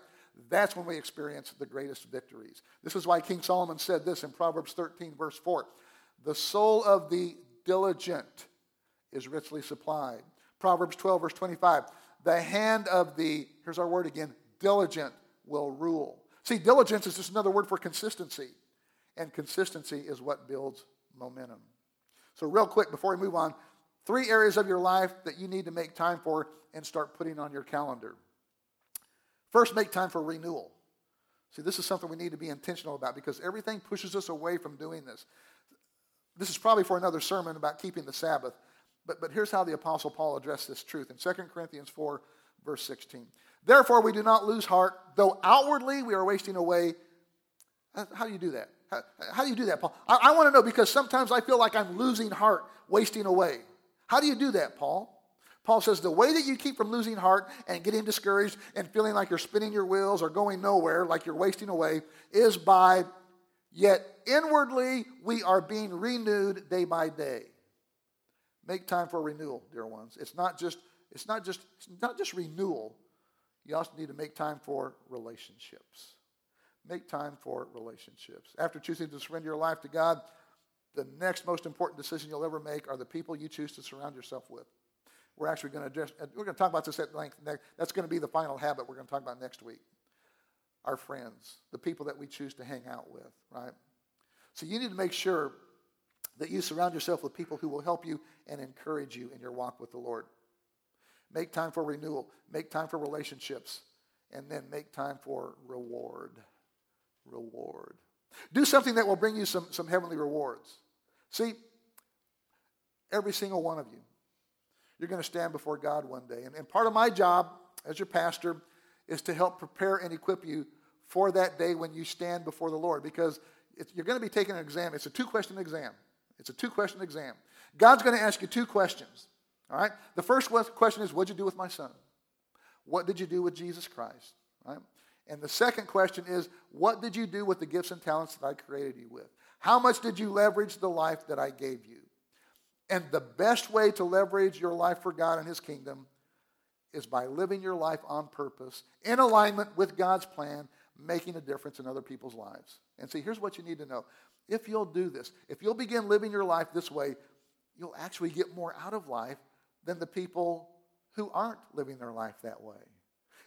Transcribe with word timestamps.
That's 0.49 0.75
when 0.75 0.85
we 0.85 0.97
experience 0.97 1.53
the 1.59 1.65
greatest 1.65 2.09
victories. 2.09 2.63
This 2.83 2.95
is 2.95 3.05
why 3.05 3.21
King 3.21 3.41
Solomon 3.41 3.77
said 3.77 4.05
this 4.05 4.23
in 4.23 4.31
Proverbs 4.31 4.73
13, 4.73 5.13
verse 5.15 5.37
4 5.37 5.65
The 6.23 6.35
soul 6.35 6.83
of 6.83 7.09
the 7.09 7.35
diligent 7.65 8.47
is 9.11 9.27
richly 9.27 9.61
supplied. 9.61 10.21
Proverbs 10.59 10.95
12, 10.95 11.21
verse 11.21 11.33
25. 11.33 11.83
The 12.23 12.41
hand 12.41 12.87
of 12.87 13.15
the, 13.15 13.47
here's 13.63 13.79
our 13.79 13.87
word 13.87 14.05
again, 14.05 14.33
diligent 14.59 15.13
will 15.45 15.71
rule. 15.71 16.23
See, 16.43 16.57
diligence 16.57 17.07
is 17.07 17.15
just 17.17 17.31
another 17.31 17.51
word 17.51 17.67
for 17.67 17.77
consistency. 17.77 18.49
And 19.17 19.33
consistency 19.33 19.99
is 19.99 20.21
what 20.21 20.47
builds 20.47 20.85
momentum. 21.17 21.59
So, 22.35 22.47
real 22.47 22.67
quick, 22.67 22.91
before 22.91 23.15
we 23.15 23.23
move 23.23 23.35
on, 23.35 23.53
three 24.05 24.29
areas 24.29 24.57
of 24.57 24.67
your 24.67 24.79
life 24.79 25.11
that 25.25 25.39
you 25.39 25.47
need 25.47 25.65
to 25.65 25.71
make 25.71 25.95
time 25.95 26.19
for 26.23 26.49
and 26.73 26.85
start 26.85 27.17
putting 27.17 27.39
on 27.39 27.51
your 27.51 27.63
calendar. 27.63 28.15
First, 29.51 29.75
make 29.75 29.91
time 29.91 30.09
for 30.09 30.21
renewal. 30.21 30.71
See, 31.51 31.61
this 31.61 31.79
is 31.79 31.85
something 31.85 32.09
we 32.09 32.15
need 32.15 32.31
to 32.31 32.37
be 32.37 32.49
intentional 32.49 32.95
about 32.95 33.15
because 33.15 33.39
everything 33.39 33.79
pushes 33.79 34.15
us 34.15 34.29
away 34.29 34.57
from 34.57 34.75
doing 34.75 35.05
this. 35.05 35.25
This 36.37 36.49
is 36.49 36.57
probably 36.57 36.83
for 36.83 36.97
another 36.97 37.19
sermon 37.19 37.55
about 37.55 37.81
keeping 37.81 38.05
the 38.05 38.13
Sabbath. 38.13 38.53
But, 39.07 39.21
but 39.21 39.31
here's 39.31 39.49
how 39.49 39.63
the 39.63 39.73
Apostle 39.73 40.11
Paul 40.11 40.37
addressed 40.37 40.67
this 40.67 40.83
truth 40.83 41.09
in 41.09 41.15
2 41.15 41.43
Corinthians 41.53 41.89
4, 41.89 42.21
verse 42.65 42.83
16. 42.83 43.25
Therefore, 43.65 44.01
we 44.01 44.11
do 44.11 44.21
not 44.21 44.45
lose 44.45 44.65
heart, 44.65 44.93
though 45.15 45.39
outwardly 45.43 46.03
we 46.03 46.13
are 46.13 46.25
wasting 46.25 46.55
away. 46.55 46.93
How 48.13 48.25
do 48.25 48.31
you 48.31 48.37
do 48.37 48.51
that? 48.51 48.69
How, 48.91 49.01
how 49.33 49.43
do 49.43 49.49
you 49.49 49.55
do 49.55 49.65
that, 49.65 49.81
Paul? 49.81 49.95
I, 50.07 50.19
I 50.23 50.31
want 50.31 50.47
to 50.47 50.51
know 50.51 50.61
because 50.61 50.89
sometimes 50.89 51.31
I 51.31 51.41
feel 51.41 51.57
like 51.57 51.75
I'm 51.75 51.97
losing 51.97 52.29
heart, 52.29 52.65
wasting 52.89 53.25
away. 53.25 53.59
How 54.07 54.19
do 54.19 54.27
you 54.27 54.35
do 54.35 54.51
that, 54.51 54.77
Paul? 54.77 55.13
Paul 55.65 55.81
says 55.81 55.99
the 55.99 56.11
way 56.11 56.31
that 56.31 56.45
you 56.45 56.55
keep 56.55 56.77
from 56.77 56.91
losing 56.91 57.17
heart 57.17 57.49
and 57.67 57.83
getting 57.83 58.05
discouraged 58.05 58.55
and 58.75 58.87
feeling 58.87 59.13
like 59.13 59.29
you're 59.29 59.37
spinning 59.37 59.73
your 59.73 59.85
wheels 59.85 60.21
or 60.21 60.29
going 60.29 60.61
nowhere, 60.61 61.05
like 61.05 61.25
you're 61.25 61.35
wasting 61.35 61.67
away, 61.67 62.01
is 62.31 62.55
by 62.55 63.03
yet 63.73 64.05
inwardly 64.25 65.05
we 65.25 65.43
are 65.43 65.59
being 65.59 65.89
renewed 65.89 66.69
day 66.69 66.85
by 66.85 67.09
day. 67.09 67.43
Make 68.67 68.85
time 68.85 69.07
for 69.07 69.21
renewal, 69.21 69.63
dear 69.71 69.87
ones. 69.87 70.17
It's 70.19 70.35
not 70.35 70.59
just, 70.59 70.77
it's 71.11 71.27
not 71.27 71.45
just, 71.45 71.61
it's 71.77 71.89
not 72.01 72.17
just 72.17 72.33
renewal. 72.33 72.97
You 73.65 73.75
also 73.75 73.91
need 73.97 74.09
to 74.09 74.13
make 74.13 74.35
time 74.35 74.59
for 74.61 74.95
relationships. 75.09 76.15
Make 76.87 77.07
time 77.07 77.37
for 77.41 77.67
relationships. 77.73 78.51
After 78.57 78.79
choosing 78.79 79.09
to 79.09 79.19
surrender 79.19 79.49
your 79.49 79.57
life 79.57 79.81
to 79.81 79.87
God, 79.87 80.21
the 80.95 81.07
next 81.19 81.45
most 81.45 81.65
important 81.65 81.97
decision 81.97 82.29
you'll 82.29 82.45
ever 82.45 82.59
make 82.59 82.89
are 82.89 82.97
the 82.97 83.05
people 83.05 83.35
you 83.35 83.47
choose 83.47 83.71
to 83.73 83.83
surround 83.83 84.15
yourself 84.15 84.49
with. 84.49 84.65
We're 85.37 85.47
actually 85.47 85.69
going 85.69 85.83
to 85.83 85.87
address, 85.87 86.11
we're 86.35 86.43
going 86.43 86.55
to 86.55 86.59
talk 86.59 86.71
about 86.71 86.83
this 86.83 86.99
at 86.99 87.13
length. 87.13 87.37
That's 87.77 87.91
going 87.91 88.03
to 88.03 88.09
be 88.09 88.19
the 88.19 88.27
final 88.27 88.57
habit 88.57 88.89
we're 88.89 88.95
going 88.95 89.05
to 89.05 89.11
talk 89.11 89.21
about 89.21 89.39
next 89.39 89.61
week. 89.61 89.79
Our 90.83 90.97
friends, 90.97 91.57
the 91.71 91.77
people 91.77 92.05
that 92.07 92.17
we 92.17 92.25
choose 92.25 92.53
to 92.55 92.65
hang 92.65 92.87
out 92.89 93.11
with, 93.11 93.31
right? 93.51 93.73
So 94.53 94.65
you 94.65 94.79
need 94.79 94.89
to 94.89 94.95
make 94.95 95.13
sure 95.13 95.51
that 96.39 96.49
you 96.49 96.61
surround 96.61 96.93
yourself 96.93 97.23
with 97.23 97.33
people 97.33 97.57
who 97.57 97.69
will 97.69 97.81
help 97.81 98.05
you 98.05 98.19
and 98.47 98.61
encourage 98.61 99.15
you 99.15 99.31
in 99.33 99.41
your 99.41 99.51
walk 99.51 99.79
with 99.79 99.91
the 99.91 99.97
Lord. 99.97 100.25
Make 101.33 101.51
time 101.51 101.71
for 101.71 101.83
renewal, 101.83 102.29
make 102.51 102.69
time 102.71 102.87
for 102.87 102.97
relationships, 102.97 103.81
and 104.31 104.49
then 104.49 104.63
make 104.71 104.91
time 104.91 105.17
for 105.21 105.55
reward. 105.67 106.31
Reward. 107.25 107.97
Do 108.53 108.65
something 108.65 108.95
that 108.95 109.07
will 109.07 109.15
bring 109.15 109.35
you 109.35 109.45
some, 109.45 109.67
some 109.71 109.87
heavenly 109.87 110.15
rewards. 110.15 110.71
See, 111.29 111.53
every 113.11 113.33
single 113.33 113.63
one 113.63 113.79
of 113.79 113.87
you, 113.91 113.99
you're 114.99 115.09
going 115.09 115.21
to 115.21 115.25
stand 115.25 115.51
before 115.51 115.77
God 115.77 116.05
one 116.05 116.27
day. 116.27 116.43
And, 116.43 116.55
and 116.55 116.67
part 116.67 116.87
of 116.87 116.93
my 116.93 117.09
job 117.09 117.49
as 117.85 117.99
your 117.99 118.05
pastor 118.05 118.57
is 119.07 119.21
to 119.23 119.33
help 119.33 119.59
prepare 119.59 119.97
and 119.97 120.13
equip 120.13 120.45
you 120.45 120.65
for 121.05 121.31
that 121.31 121.57
day 121.57 121.75
when 121.75 121.93
you 121.93 122.03
stand 122.03 122.43
before 122.43 122.69
the 122.69 122.77
Lord 122.77 123.03
because 123.03 123.39
you're 123.93 124.05
going 124.05 124.19
to 124.19 124.25
be 124.25 124.29
taking 124.29 124.55
an 124.55 124.61
exam. 124.61 124.93
It's 124.93 125.05
a 125.05 125.09
two 125.09 125.25
question 125.25 125.57
exam. 125.57 125.91
It's 126.39 126.49
a 126.49 126.53
two 126.53 126.69
question 126.69 127.01
exam. 127.01 127.33
God's 127.77 128.03
going 128.03 128.15
to 128.15 128.21
ask 128.21 128.41
you 128.41 128.47
two 128.47 128.65
questions. 128.65 129.27
All 129.69 129.77
right? 129.77 129.91
The 130.15 130.23
first 130.23 130.49
question 130.49 131.03
is, 131.03 131.13
What'd 131.13 131.29
you 131.29 131.37
do 131.37 131.45
with 131.45 131.57
my 131.57 131.67
son? 131.67 131.91
What 132.85 133.05
did 133.05 133.19
you 133.19 133.27
do 133.27 133.41
with 133.41 133.55
Jesus 133.55 133.87
Christ? 133.87 134.33
Right? 134.65 134.79
And 135.27 135.41
the 135.41 135.49
second 135.49 135.87
question 135.87 136.25
is, 136.27 136.49
What 136.71 137.01
did 137.01 137.15
you 137.15 137.27
do 137.27 137.45
with 137.45 137.59
the 137.59 137.65
gifts 137.65 137.91
and 137.91 138.01
talents 138.01 138.35
that 138.35 138.47
I 138.47 138.53
created 138.53 138.95
you 138.97 139.07
with? 139.09 139.27
How 139.59 139.79
much 139.79 139.99
did 139.99 140.19
you 140.19 140.29
leverage 140.29 140.77
the 140.77 140.89
life 140.89 141.27
that 141.27 141.39
I 141.39 141.49
gave 141.49 141.85
you? 141.85 141.97
And 142.89 143.03
the 143.11 143.19
best 143.19 143.71
way 143.71 143.91
to 143.91 144.03
leverage 144.03 144.59
your 144.59 144.73
life 144.73 144.99
for 144.99 145.11
God 145.11 145.39
and 145.39 145.47
His 145.47 145.59
kingdom 145.59 146.05
is 146.93 147.05
by 147.05 147.25
living 147.25 147.61
your 147.61 147.75
life 147.75 147.99
on 148.07 148.27
purpose, 148.27 148.83
in 149.03 149.19
alignment 149.19 149.75
with 149.75 149.97
God's 149.97 150.25
plan, 150.25 150.67
making 150.97 151.35
a 151.35 151.41
difference 151.41 151.79
in 151.79 151.87
other 151.87 152.01
people's 152.01 152.33
lives. 152.33 152.79
And 152.97 153.09
see, 153.09 153.21
here's 153.21 153.39
what 153.39 153.57
you 153.57 153.63
need 153.63 153.77
to 153.79 153.85
know 153.85 154.05
if 154.47 154.67
you'll 154.67 154.85
do 154.85 155.09
this, 155.09 155.31
if 155.49 155.61
you'll 155.61 155.73
begin 155.73 156.07
living 156.07 156.31
your 156.31 156.43
life 156.43 156.67
this 156.73 156.89
way, 156.89 157.15
you'll 157.77 157.95
actually 157.97 158.29
get 158.29 158.55
more 158.55 158.75
out 158.81 158.93
of 158.93 159.07
life 159.07 159.37
than 159.85 159.99
the 159.99 160.07
people 160.07 160.69
who 161.13 161.29
aren't 161.33 161.59
living 161.73 161.97
their 161.97 162.11
life 162.11 162.35
that 162.43 162.61
way. 162.61 162.75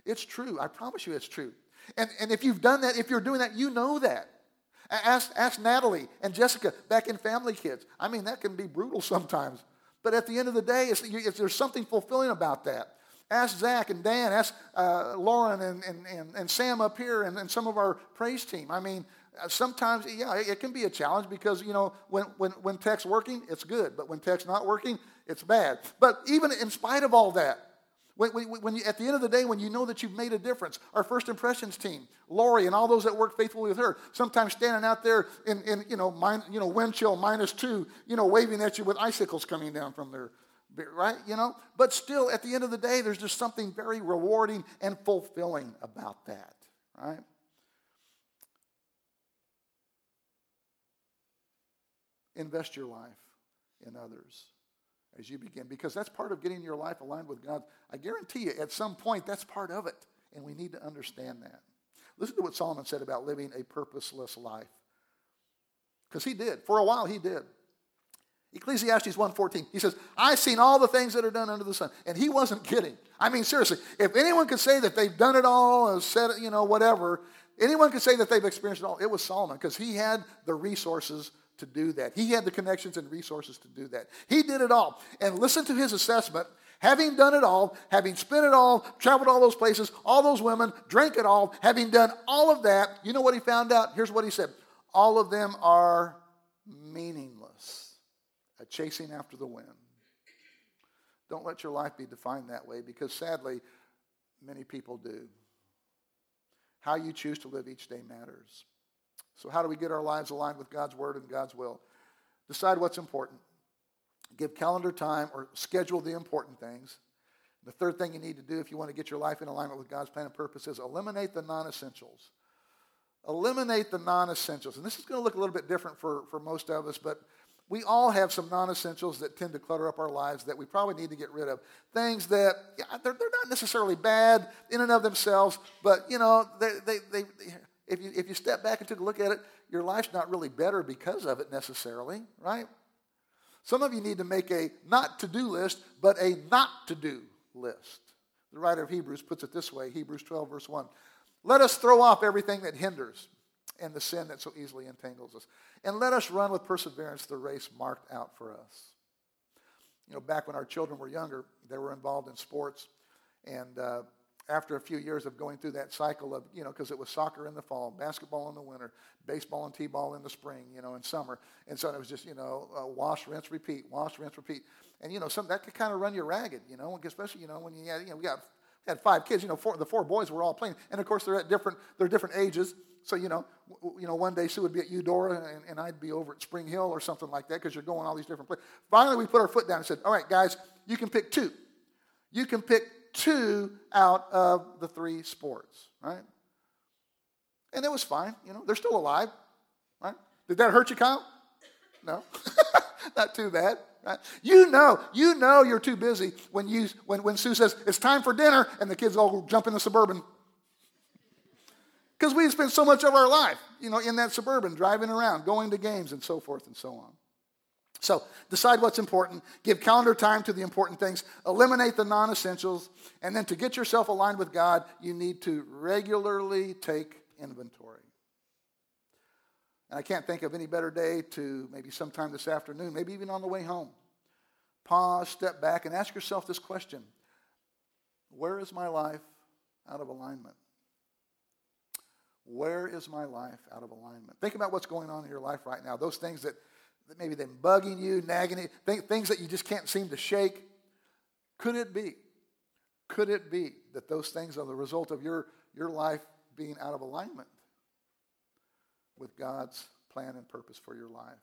It's 0.04 0.24
true. 0.24 0.58
I 0.60 0.66
promise 0.66 1.06
you 1.06 1.14
it's 1.14 1.28
true. 1.28 1.52
And, 1.96 2.10
and 2.20 2.30
if 2.30 2.44
you've 2.44 2.60
done 2.60 2.82
that, 2.82 2.98
if 2.98 3.10
you're 3.10 3.20
doing 3.20 3.40
that, 3.40 3.54
you 3.54 3.70
know 3.70 3.98
that. 4.00 4.28
Ask, 4.90 5.30
ask 5.36 5.60
Natalie 5.60 6.08
and 6.20 6.34
Jessica 6.34 6.74
back 6.88 7.06
in 7.06 7.16
Family 7.16 7.54
Kids. 7.54 7.86
I 7.98 8.08
mean, 8.08 8.24
that 8.24 8.40
can 8.40 8.56
be 8.56 8.66
brutal 8.66 9.00
sometimes. 9.00 9.62
But 10.02 10.14
at 10.14 10.26
the 10.26 10.38
end 10.38 10.48
of 10.48 10.54
the 10.54 10.62
day, 10.62 10.86
it's, 10.86 11.02
it's, 11.02 11.38
there's 11.38 11.54
something 11.54 11.84
fulfilling 11.84 12.30
about 12.30 12.64
that. 12.64 12.96
Ask 13.30 13.58
Zach 13.58 13.90
and 13.90 14.02
Dan, 14.02 14.32
ask 14.32 14.52
uh, 14.74 15.14
Lauren 15.16 15.60
and, 15.60 15.84
and, 15.84 16.06
and, 16.06 16.34
and, 16.34 16.50
Sam 16.50 16.80
up 16.80 16.98
here 16.98 17.22
and, 17.22 17.38
and 17.38 17.48
some 17.48 17.68
of 17.68 17.76
our 17.76 17.94
praise 18.14 18.44
team. 18.44 18.72
I 18.72 18.80
mean, 18.80 19.04
Uh, 19.38 19.48
sometimes, 19.48 20.06
yeah, 20.12 20.34
it 20.34 20.60
can 20.60 20.72
be 20.72 20.84
a 20.84 20.90
challenge 20.90 21.28
because, 21.28 21.62
you 21.62 21.72
know, 21.72 21.92
when, 22.08 22.24
when, 22.36 22.50
when 22.62 22.78
tech's 22.78 23.06
working, 23.06 23.42
it's 23.48 23.64
good. 23.64 23.96
But 23.96 24.08
when 24.08 24.18
tech's 24.18 24.46
not 24.46 24.66
working, 24.66 24.98
it's 25.26 25.42
bad. 25.42 25.78
But 25.98 26.20
even 26.26 26.50
in 26.52 26.70
spite 26.70 27.02
of 27.02 27.14
all 27.14 27.32
that, 27.32 27.58
when, 28.16 28.30
when, 28.32 28.60
when 28.60 28.76
you, 28.76 28.82
at 28.86 28.98
the 28.98 29.04
end 29.04 29.14
of 29.14 29.20
the 29.20 29.28
day, 29.28 29.44
when 29.44 29.58
you 29.58 29.70
know 29.70 29.86
that 29.86 30.02
you've 30.02 30.12
made 30.12 30.32
a 30.32 30.38
difference, 30.38 30.78
our 30.92 31.04
first 31.04 31.28
impressions 31.28 31.78
team, 31.78 32.06
Lori 32.28 32.66
and 32.66 32.74
all 32.74 32.86
those 32.86 33.04
that 33.04 33.16
work 33.16 33.36
faithfully 33.36 33.70
with 33.70 33.78
her, 33.78 33.96
sometimes 34.12 34.52
standing 34.52 34.86
out 34.86 35.02
there 35.02 35.28
in, 35.46 35.62
in 35.62 35.84
you, 35.88 35.96
know, 35.96 36.10
min, 36.10 36.42
you 36.50 36.60
know, 36.60 36.66
wind 36.66 36.92
chill 36.92 37.16
minus 37.16 37.52
two, 37.52 37.86
you 38.06 38.16
know, 38.16 38.26
waving 38.26 38.60
at 38.60 38.78
you 38.78 38.84
with 38.84 38.98
icicles 38.98 39.44
coming 39.44 39.72
down 39.72 39.92
from 39.92 40.12
their, 40.12 40.30
right? 40.92 41.16
You 41.26 41.36
know, 41.36 41.56
but 41.76 41.92
still, 41.92 42.30
at 42.30 42.42
the 42.42 42.54
end 42.54 42.62
of 42.62 42.70
the 42.70 42.78
day, 42.78 43.00
there's 43.00 43.18
just 43.18 43.38
something 43.38 43.72
very 43.72 44.00
rewarding 44.00 44.64
and 44.80 44.98
fulfilling 45.04 45.74
about 45.80 46.26
that, 46.26 46.54
right? 47.00 47.20
Invest 52.40 52.76
your 52.76 52.86
life 52.86 53.10
in 53.86 53.96
others 53.96 54.44
as 55.18 55.28
you 55.28 55.38
begin 55.38 55.66
because 55.66 55.94
that's 55.94 56.08
part 56.08 56.32
of 56.32 56.42
getting 56.42 56.62
your 56.62 56.76
life 56.76 57.00
aligned 57.00 57.28
with 57.28 57.44
God. 57.44 57.62
I 57.92 57.96
guarantee 57.96 58.40
you, 58.40 58.52
at 58.60 58.72
some 58.72 58.94
point, 58.94 59.26
that's 59.26 59.44
part 59.44 59.70
of 59.70 59.86
it, 59.86 60.06
and 60.34 60.44
we 60.44 60.54
need 60.54 60.72
to 60.72 60.84
understand 60.84 61.42
that. 61.42 61.60
Listen 62.18 62.36
to 62.36 62.42
what 62.42 62.54
Solomon 62.54 62.84
said 62.84 63.02
about 63.02 63.26
living 63.26 63.50
a 63.58 63.64
purposeless 63.64 64.36
life. 64.36 64.68
Because 66.08 66.24
he 66.24 66.34
did. 66.34 66.62
For 66.62 66.78
a 66.78 66.84
while, 66.84 67.06
he 67.06 67.18
did. 67.18 67.42
Ecclesiastes 68.52 69.16
1.14, 69.16 69.66
he 69.70 69.78
says, 69.78 69.94
I've 70.16 70.38
seen 70.38 70.58
all 70.58 70.80
the 70.80 70.88
things 70.88 71.14
that 71.14 71.24
are 71.24 71.30
done 71.30 71.48
under 71.48 71.64
the 71.64 71.72
sun. 71.72 71.90
And 72.04 72.18
he 72.18 72.28
wasn't 72.28 72.64
kidding. 72.64 72.98
I 73.18 73.28
mean, 73.28 73.44
seriously, 73.44 73.78
if 73.98 74.16
anyone 74.16 74.48
could 74.48 74.58
say 74.58 74.80
that 74.80 74.96
they've 74.96 75.16
done 75.16 75.36
it 75.36 75.44
all, 75.44 75.92
and 75.92 76.02
said, 76.02 76.30
you 76.40 76.50
know, 76.50 76.64
whatever, 76.64 77.20
anyone 77.60 77.92
could 77.92 78.02
say 78.02 78.16
that 78.16 78.28
they've 78.28 78.44
experienced 78.44 78.82
it 78.82 78.86
all, 78.86 78.98
it 78.98 79.08
was 79.08 79.22
Solomon 79.22 79.56
because 79.56 79.76
he 79.76 79.94
had 79.94 80.24
the 80.46 80.54
resources 80.54 81.30
to 81.60 81.66
do 81.66 81.92
that. 81.92 82.12
He 82.14 82.30
had 82.30 82.44
the 82.44 82.50
connections 82.50 82.96
and 82.96 83.10
resources 83.10 83.58
to 83.58 83.68
do 83.68 83.88
that. 83.88 84.08
He 84.28 84.42
did 84.42 84.60
it 84.60 84.70
all. 84.70 85.02
And 85.20 85.38
listen 85.38 85.64
to 85.66 85.74
his 85.74 85.92
assessment. 85.92 86.46
Having 86.80 87.16
done 87.16 87.34
it 87.34 87.44
all, 87.44 87.76
having 87.90 88.16
spent 88.16 88.46
it 88.46 88.54
all, 88.54 88.86
traveled 88.98 89.28
all 89.28 89.38
those 89.38 89.54
places, 89.54 89.92
all 90.04 90.22
those 90.22 90.40
women, 90.40 90.72
drank 90.88 91.18
it 91.18 91.26
all, 91.26 91.54
having 91.60 91.90
done 91.90 92.10
all 92.26 92.50
of 92.50 92.62
that, 92.62 92.88
you 93.04 93.12
know 93.12 93.20
what 93.20 93.34
he 93.34 93.40
found 93.40 93.70
out? 93.70 93.90
Here's 93.94 94.10
what 94.10 94.24
he 94.24 94.30
said 94.30 94.48
All 94.94 95.18
of 95.18 95.30
them 95.30 95.56
are 95.60 96.16
meaningless, 96.66 97.96
a 98.58 98.64
chasing 98.64 99.12
after 99.12 99.36
the 99.36 99.46
wind. 99.46 99.66
Don't 101.28 101.44
let 101.44 101.62
your 101.62 101.72
life 101.72 101.96
be 101.96 102.06
defined 102.06 102.48
that 102.48 102.66
way 102.66 102.80
because 102.80 103.12
sadly, 103.12 103.60
many 104.44 104.64
people 104.64 104.96
do. 104.96 105.28
How 106.80 106.96
you 106.96 107.12
choose 107.12 107.38
to 107.40 107.48
live 107.48 107.68
each 107.68 107.88
day 107.88 108.00
matters. 108.08 108.64
So, 109.36 109.48
how 109.48 109.62
do 109.62 109.68
we 109.68 109.76
get 109.76 109.90
our 109.90 110.02
lives 110.02 110.30
aligned 110.30 110.58
with 110.58 110.70
God's 110.70 110.94
word 110.94 111.16
and 111.16 111.28
God's 111.28 111.54
will? 111.54 111.80
Decide 112.48 112.78
what's 112.78 112.98
important. 112.98 113.40
Give 114.36 114.54
calendar 114.54 114.92
time 114.92 115.30
or 115.34 115.48
schedule 115.54 116.00
the 116.00 116.14
important 116.14 116.58
things. 116.60 116.98
The 117.64 117.72
third 117.72 117.98
thing 117.98 118.14
you 118.14 118.20
need 118.20 118.36
to 118.36 118.42
do 118.42 118.58
if 118.58 118.70
you 118.70 118.76
want 118.76 118.90
to 118.90 118.96
get 118.96 119.10
your 119.10 119.20
life 119.20 119.42
in 119.42 119.48
alignment 119.48 119.78
with 119.78 119.88
God's 119.88 120.10
plan 120.10 120.26
and 120.26 120.34
purpose 120.34 120.66
is 120.66 120.78
eliminate 120.78 121.34
the 121.34 121.42
non 121.42 121.66
essentials. 121.66 122.30
Eliminate 123.28 123.90
the 123.90 123.98
non 123.98 124.30
essentials. 124.30 124.76
And 124.76 124.84
this 124.84 124.98
is 124.98 125.04
going 125.04 125.18
to 125.20 125.22
look 125.22 125.34
a 125.34 125.38
little 125.38 125.54
bit 125.54 125.68
different 125.68 125.98
for, 125.98 126.24
for 126.30 126.40
most 126.40 126.70
of 126.70 126.86
us, 126.86 126.96
but 126.96 127.20
we 127.68 127.84
all 127.84 128.10
have 128.10 128.32
some 128.32 128.48
non 128.48 128.68
essentials 128.70 129.18
that 129.20 129.36
tend 129.36 129.52
to 129.52 129.58
clutter 129.58 129.88
up 129.88 129.98
our 129.98 130.10
lives 130.10 130.44
that 130.44 130.58
we 130.58 130.64
probably 130.64 131.00
need 131.00 131.10
to 131.10 131.16
get 131.16 131.30
rid 131.30 131.48
of. 131.48 131.60
Things 131.94 132.26
that, 132.26 132.54
yeah, 132.78 132.84
they're, 133.02 133.12
they're 133.12 133.30
not 133.42 133.48
necessarily 133.48 133.94
bad 133.94 134.48
in 134.70 134.80
and 134.80 134.90
of 134.90 135.02
themselves, 135.02 135.58
but, 135.82 136.00
you 136.08 136.18
know, 136.18 136.48
they, 136.58 136.72
they, 136.84 136.96
they, 137.12 137.22
if 137.90 138.00
you, 138.00 138.12
if 138.16 138.28
you 138.28 138.34
step 138.34 138.62
back 138.62 138.80
and 138.80 138.88
took 138.88 139.00
a 139.00 139.04
look 139.04 139.20
at 139.20 139.32
it, 139.32 139.40
your 139.70 139.82
life's 139.82 140.12
not 140.12 140.30
really 140.30 140.48
better 140.48 140.82
because 140.82 141.26
of 141.26 141.40
it 141.40 141.50
necessarily, 141.52 142.22
right? 142.40 142.66
Some 143.64 143.82
of 143.82 143.92
you 143.92 144.00
need 144.00 144.18
to 144.18 144.24
make 144.24 144.50
a 144.50 144.70
not 144.88 145.18
to 145.20 145.26
do 145.26 145.48
list, 145.48 145.80
but 146.00 146.16
a 146.18 146.36
not 146.50 146.70
to 146.86 146.94
do 146.94 147.22
list. 147.54 148.00
The 148.52 148.58
writer 148.58 148.82
of 148.82 148.90
Hebrews 148.90 149.22
puts 149.22 149.44
it 149.44 149.52
this 149.52 149.72
way 149.72 149.90
Hebrews 149.90 150.22
12, 150.22 150.48
verse 150.48 150.68
1. 150.68 150.86
Let 151.44 151.60
us 151.60 151.76
throw 151.76 152.00
off 152.00 152.22
everything 152.22 152.62
that 152.62 152.74
hinders 152.74 153.28
and 153.80 153.94
the 153.94 154.00
sin 154.00 154.28
that 154.28 154.40
so 154.40 154.52
easily 154.56 154.86
entangles 154.86 155.34
us. 155.34 155.46
And 155.84 155.98
let 155.98 156.12
us 156.12 156.30
run 156.30 156.52
with 156.52 156.64
perseverance 156.64 157.26
the 157.26 157.36
race 157.36 157.70
marked 157.78 158.12
out 158.12 158.36
for 158.36 158.52
us. 158.52 158.90
You 160.08 160.14
know, 160.14 160.20
back 160.20 160.46
when 160.46 160.56
our 160.56 160.64
children 160.64 160.98
were 160.98 161.08
younger, 161.08 161.44
they 161.68 161.78
were 161.78 161.92
involved 161.92 162.28
in 162.28 162.36
sports. 162.36 162.88
And 163.46 163.78
uh, 163.78 164.02
after 164.48 164.76
a 164.76 164.80
few 164.80 164.98
years 164.98 165.26
of 165.26 165.36
going 165.36 165.58
through 165.58 165.72
that 165.72 165.92
cycle 165.92 166.34
of, 166.34 166.44
you 166.52 166.64
know, 166.64 166.70
because 166.70 166.90
it 166.90 166.98
was 166.98 167.08
soccer 167.08 167.46
in 167.46 167.54
the 167.54 167.62
fall, 167.62 167.94
basketball 167.96 168.48
in 168.48 168.54
the 168.54 168.62
winter, 168.62 168.92
baseball 169.26 169.64
and 169.64 169.74
t-ball 169.74 170.14
in 170.14 170.22
the 170.22 170.30
spring, 170.30 170.64
you 170.74 170.82
know, 170.82 170.94
in 170.94 171.02
summer. 171.02 171.38
And 171.68 171.78
so 171.78 171.90
it 171.90 171.98
was 171.98 172.08
just, 172.08 172.26
you 172.26 172.34
know, 172.34 172.68
uh, 172.76 172.86
wash, 172.86 173.28
rinse, 173.28 173.52
repeat, 173.52 173.84
wash, 173.90 174.18
rinse, 174.18 174.36
repeat. 174.36 174.62
And, 175.02 175.12
you 175.12 175.20
know, 175.20 175.28
some, 175.28 175.46
that 175.48 175.62
could 175.62 175.74
kind 175.74 175.92
of 175.92 176.00
run 176.00 176.14
you 176.14 176.22
ragged, 176.22 176.62
you 176.68 176.76
know, 176.76 176.98
especially, 177.04 177.42
you 177.42 177.46
know, 177.46 177.60
when 177.60 177.74
you 177.74 177.90
had, 177.90 178.00
you 178.02 178.08
know, 178.08 178.16
we 178.16 178.24
got, 178.24 178.40
we 178.86 178.90
had 178.90 179.00
five 179.00 179.24
kids, 179.24 179.42
you 179.42 179.48
know, 179.48 179.56
four, 179.56 179.76
the 179.76 179.86
four 179.86 180.04
boys 180.04 180.30
were 180.30 180.42
all 180.42 180.54
playing. 180.54 180.74
And, 180.90 181.00
of 181.00 181.06
course, 181.06 181.24
they're 181.24 181.38
at 181.38 181.48
different, 181.48 181.78
they're 181.98 182.08
different 182.08 182.34
ages. 182.36 182.74
So, 183.02 183.16
you 183.16 183.28
know, 183.28 183.46
w- 183.82 184.00
you 184.00 184.06
know, 184.06 184.14
one 184.14 184.34
day 184.34 184.48
Sue 184.48 184.62
would 184.62 184.72
be 184.72 184.80
at 184.80 184.90
Eudora 184.90 185.54
and, 185.54 185.62
and 185.68 185.80
I'd 185.80 186.00
be 186.00 186.12
over 186.12 186.34
at 186.34 186.42
Spring 186.42 186.66
Hill 186.66 186.90
or 186.90 187.00
something 187.00 187.30
like 187.30 187.48
that 187.48 187.54
because 187.54 187.74
you're 187.74 187.82
going 187.82 188.06
all 188.06 188.14
these 188.14 188.26
different 188.26 188.48
places. 188.48 188.64
Finally, 188.90 189.16
we 189.16 189.26
put 189.26 189.40
our 189.40 189.48
foot 189.48 189.68
down 189.68 189.78
and 189.78 189.86
said, 189.86 189.98
all 190.04 190.12
right, 190.12 190.28
guys, 190.28 190.56
you 190.86 190.96
can 190.96 191.08
pick 191.08 191.30
two. 191.30 191.50
You 192.32 192.46
can 192.46 192.62
pick 192.62 192.82
two 193.12 193.72
out 193.92 194.26
of 194.32 194.66
the 194.80 194.88
three 194.88 195.22
sports, 195.22 195.88
right? 196.02 196.22
And 197.72 197.84
it 197.84 197.90
was 197.90 198.02
fine. 198.02 198.34
You 198.46 198.52
know, 198.52 198.62
they're 198.66 198.76
still 198.76 198.96
alive, 198.96 199.28
right? 200.00 200.14
Did 200.48 200.58
that 200.58 200.70
hurt 200.70 200.90
you, 200.90 200.96
Kyle? 200.96 201.26
No, 202.04 202.24
not 203.16 203.34
too 203.34 203.50
bad. 203.50 203.78
Right? 204.02 204.18
You 204.42 204.70
know, 204.70 204.98
you 205.12 205.34
know 205.34 205.62
you're 205.62 205.80
too 205.80 205.96
busy 205.96 206.32
when 206.52 206.68
you 206.68 206.88
when, 207.06 207.22
when 207.22 207.36
Sue 207.36 207.54
says 207.54 207.76
it's 207.86 207.98
time 207.98 208.22
for 208.22 208.32
dinner 208.32 208.66
and 208.80 208.90
the 208.90 208.96
kids 208.96 209.16
all 209.16 209.42
jump 209.42 209.66
in 209.66 209.74
the 209.74 209.80
suburban. 209.80 210.22
Because 212.18 212.34
we 212.34 212.48
spend 212.50 212.70
so 212.70 212.84
much 212.84 213.02
of 213.04 213.14
our 213.14 213.28
life, 213.28 213.58
you 213.80 213.88
know, 213.88 213.98
in 213.98 214.16
that 214.16 214.32
suburban, 214.32 214.74
driving 214.74 215.08
around, 215.08 215.44
going 215.44 215.70
to 215.70 215.78
games 215.78 216.12
and 216.12 216.22
so 216.22 216.38
forth 216.38 216.66
and 216.66 216.76
so 216.76 216.94
on. 216.94 217.12
So 218.00 218.22
decide 218.48 218.80
what's 218.80 218.98
important, 218.98 219.42
give 219.62 219.80
calendar 219.80 220.14
time 220.14 220.42
to 220.44 220.52
the 220.52 220.62
important 220.62 220.98
things, 220.98 221.22
eliminate 221.46 221.96
the 221.96 222.04
non 222.04 222.30
essentials, 222.30 222.88
and 223.22 223.36
then 223.36 223.44
to 223.46 223.56
get 223.56 223.76
yourself 223.76 224.08
aligned 224.08 224.38
with 224.38 224.52
God, 224.52 224.84
you 225.00 225.12
need 225.12 225.42
to 225.42 225.66
regularly 225.70 226.74
take 226.74 227.16
inventory. 227.40 228.00
And 229.90 229.98
I 229.98 230.02
can't 230.02 230.26
think 230.26 230.42
of 230.42 230.54
any 230.54 230.66
better 230.66 230.90
day 230.90 231.22
to 231.32 231.68
maybe 231.72 231.90
sometime 231.90 232.32
this 232.32 232.48
afternoon, 232.48 232.94
maybe 232.94 233.12
even 233.12 233.28
on 233.28 233.42
the 233.42 233.48
way 233.48 233.62
home. 233.62 233.90
Pause, 234.84 235.28
step 235.28 235.60
back, 235.60 235.84
and 235.84 235.94
ask 235.94 236.14
yourself 236.14 236.46
this 236.46 236.58
question 236.58 237.02
Where 238.30 238.58
is 238.58 238.72
my 238.72 238.88
life 238.88 239.20
out 239.90 240.00
of 240.00 240.08
alignment? 240.08 240.54
Where 242.44 242.88
is 242.88 243.08
my 243.08 243.24
life 243.24 243.60
out 243.74 243.82
of 243.82 243.90
alignment? 243.90 244.36
Think 244.40 244.54
about 244.54 244.72
what's 244.72 244.86
going 244.86 245.10
on 245.10 245.24
in 245.24 245.30
your 245.30 245.40
life 245.40 245.60
right 245.66 245.84
now. 245.84 245.96
Those 245.96 246.16
things 246.16 246.42
that, 246.42 246.54
that 247.10 247.18
maybe 247.18 247.34
they're 247.34 247.46
bugging 247.46 248.00
you, 248.00 248.22
nagging 248.26 248.58
you, 248.58 248.68
things 249.02 249.28
that 249.28 249.38
you 249.38 249.46
just 249.46 249.64
can't 249.64 249.88
seem 249.88 250.08
to 250.08 250.16
shake. 250.16 250.62
Could 251.58 251.76
it 251.76 251.92
be? 251.92 252.14
Could 253.08 253.28
it 253.28 253.50
be 253.50 253.72
that 253.92 254.08
those 254.08 254.30
things 254.30 254.56
are 254.56 254.64
the 254.64 254.74
result 254.74 255.10
of 255.10 255.22
your, 255.22 255.46
your 255.76 255.90
life 255.90 256.20
being 256.56 256.76
out 256.80 256.94
of 256.94 257.02
alignment 257.02 257.48
with 259.18 259.36
God's 259.36 259.84
plan 260.12 260.36
and 260.36 260.48
purpose 260.48 260.80
for 260.82 260.94
your 260.94 261.08
life? 261.08 261.38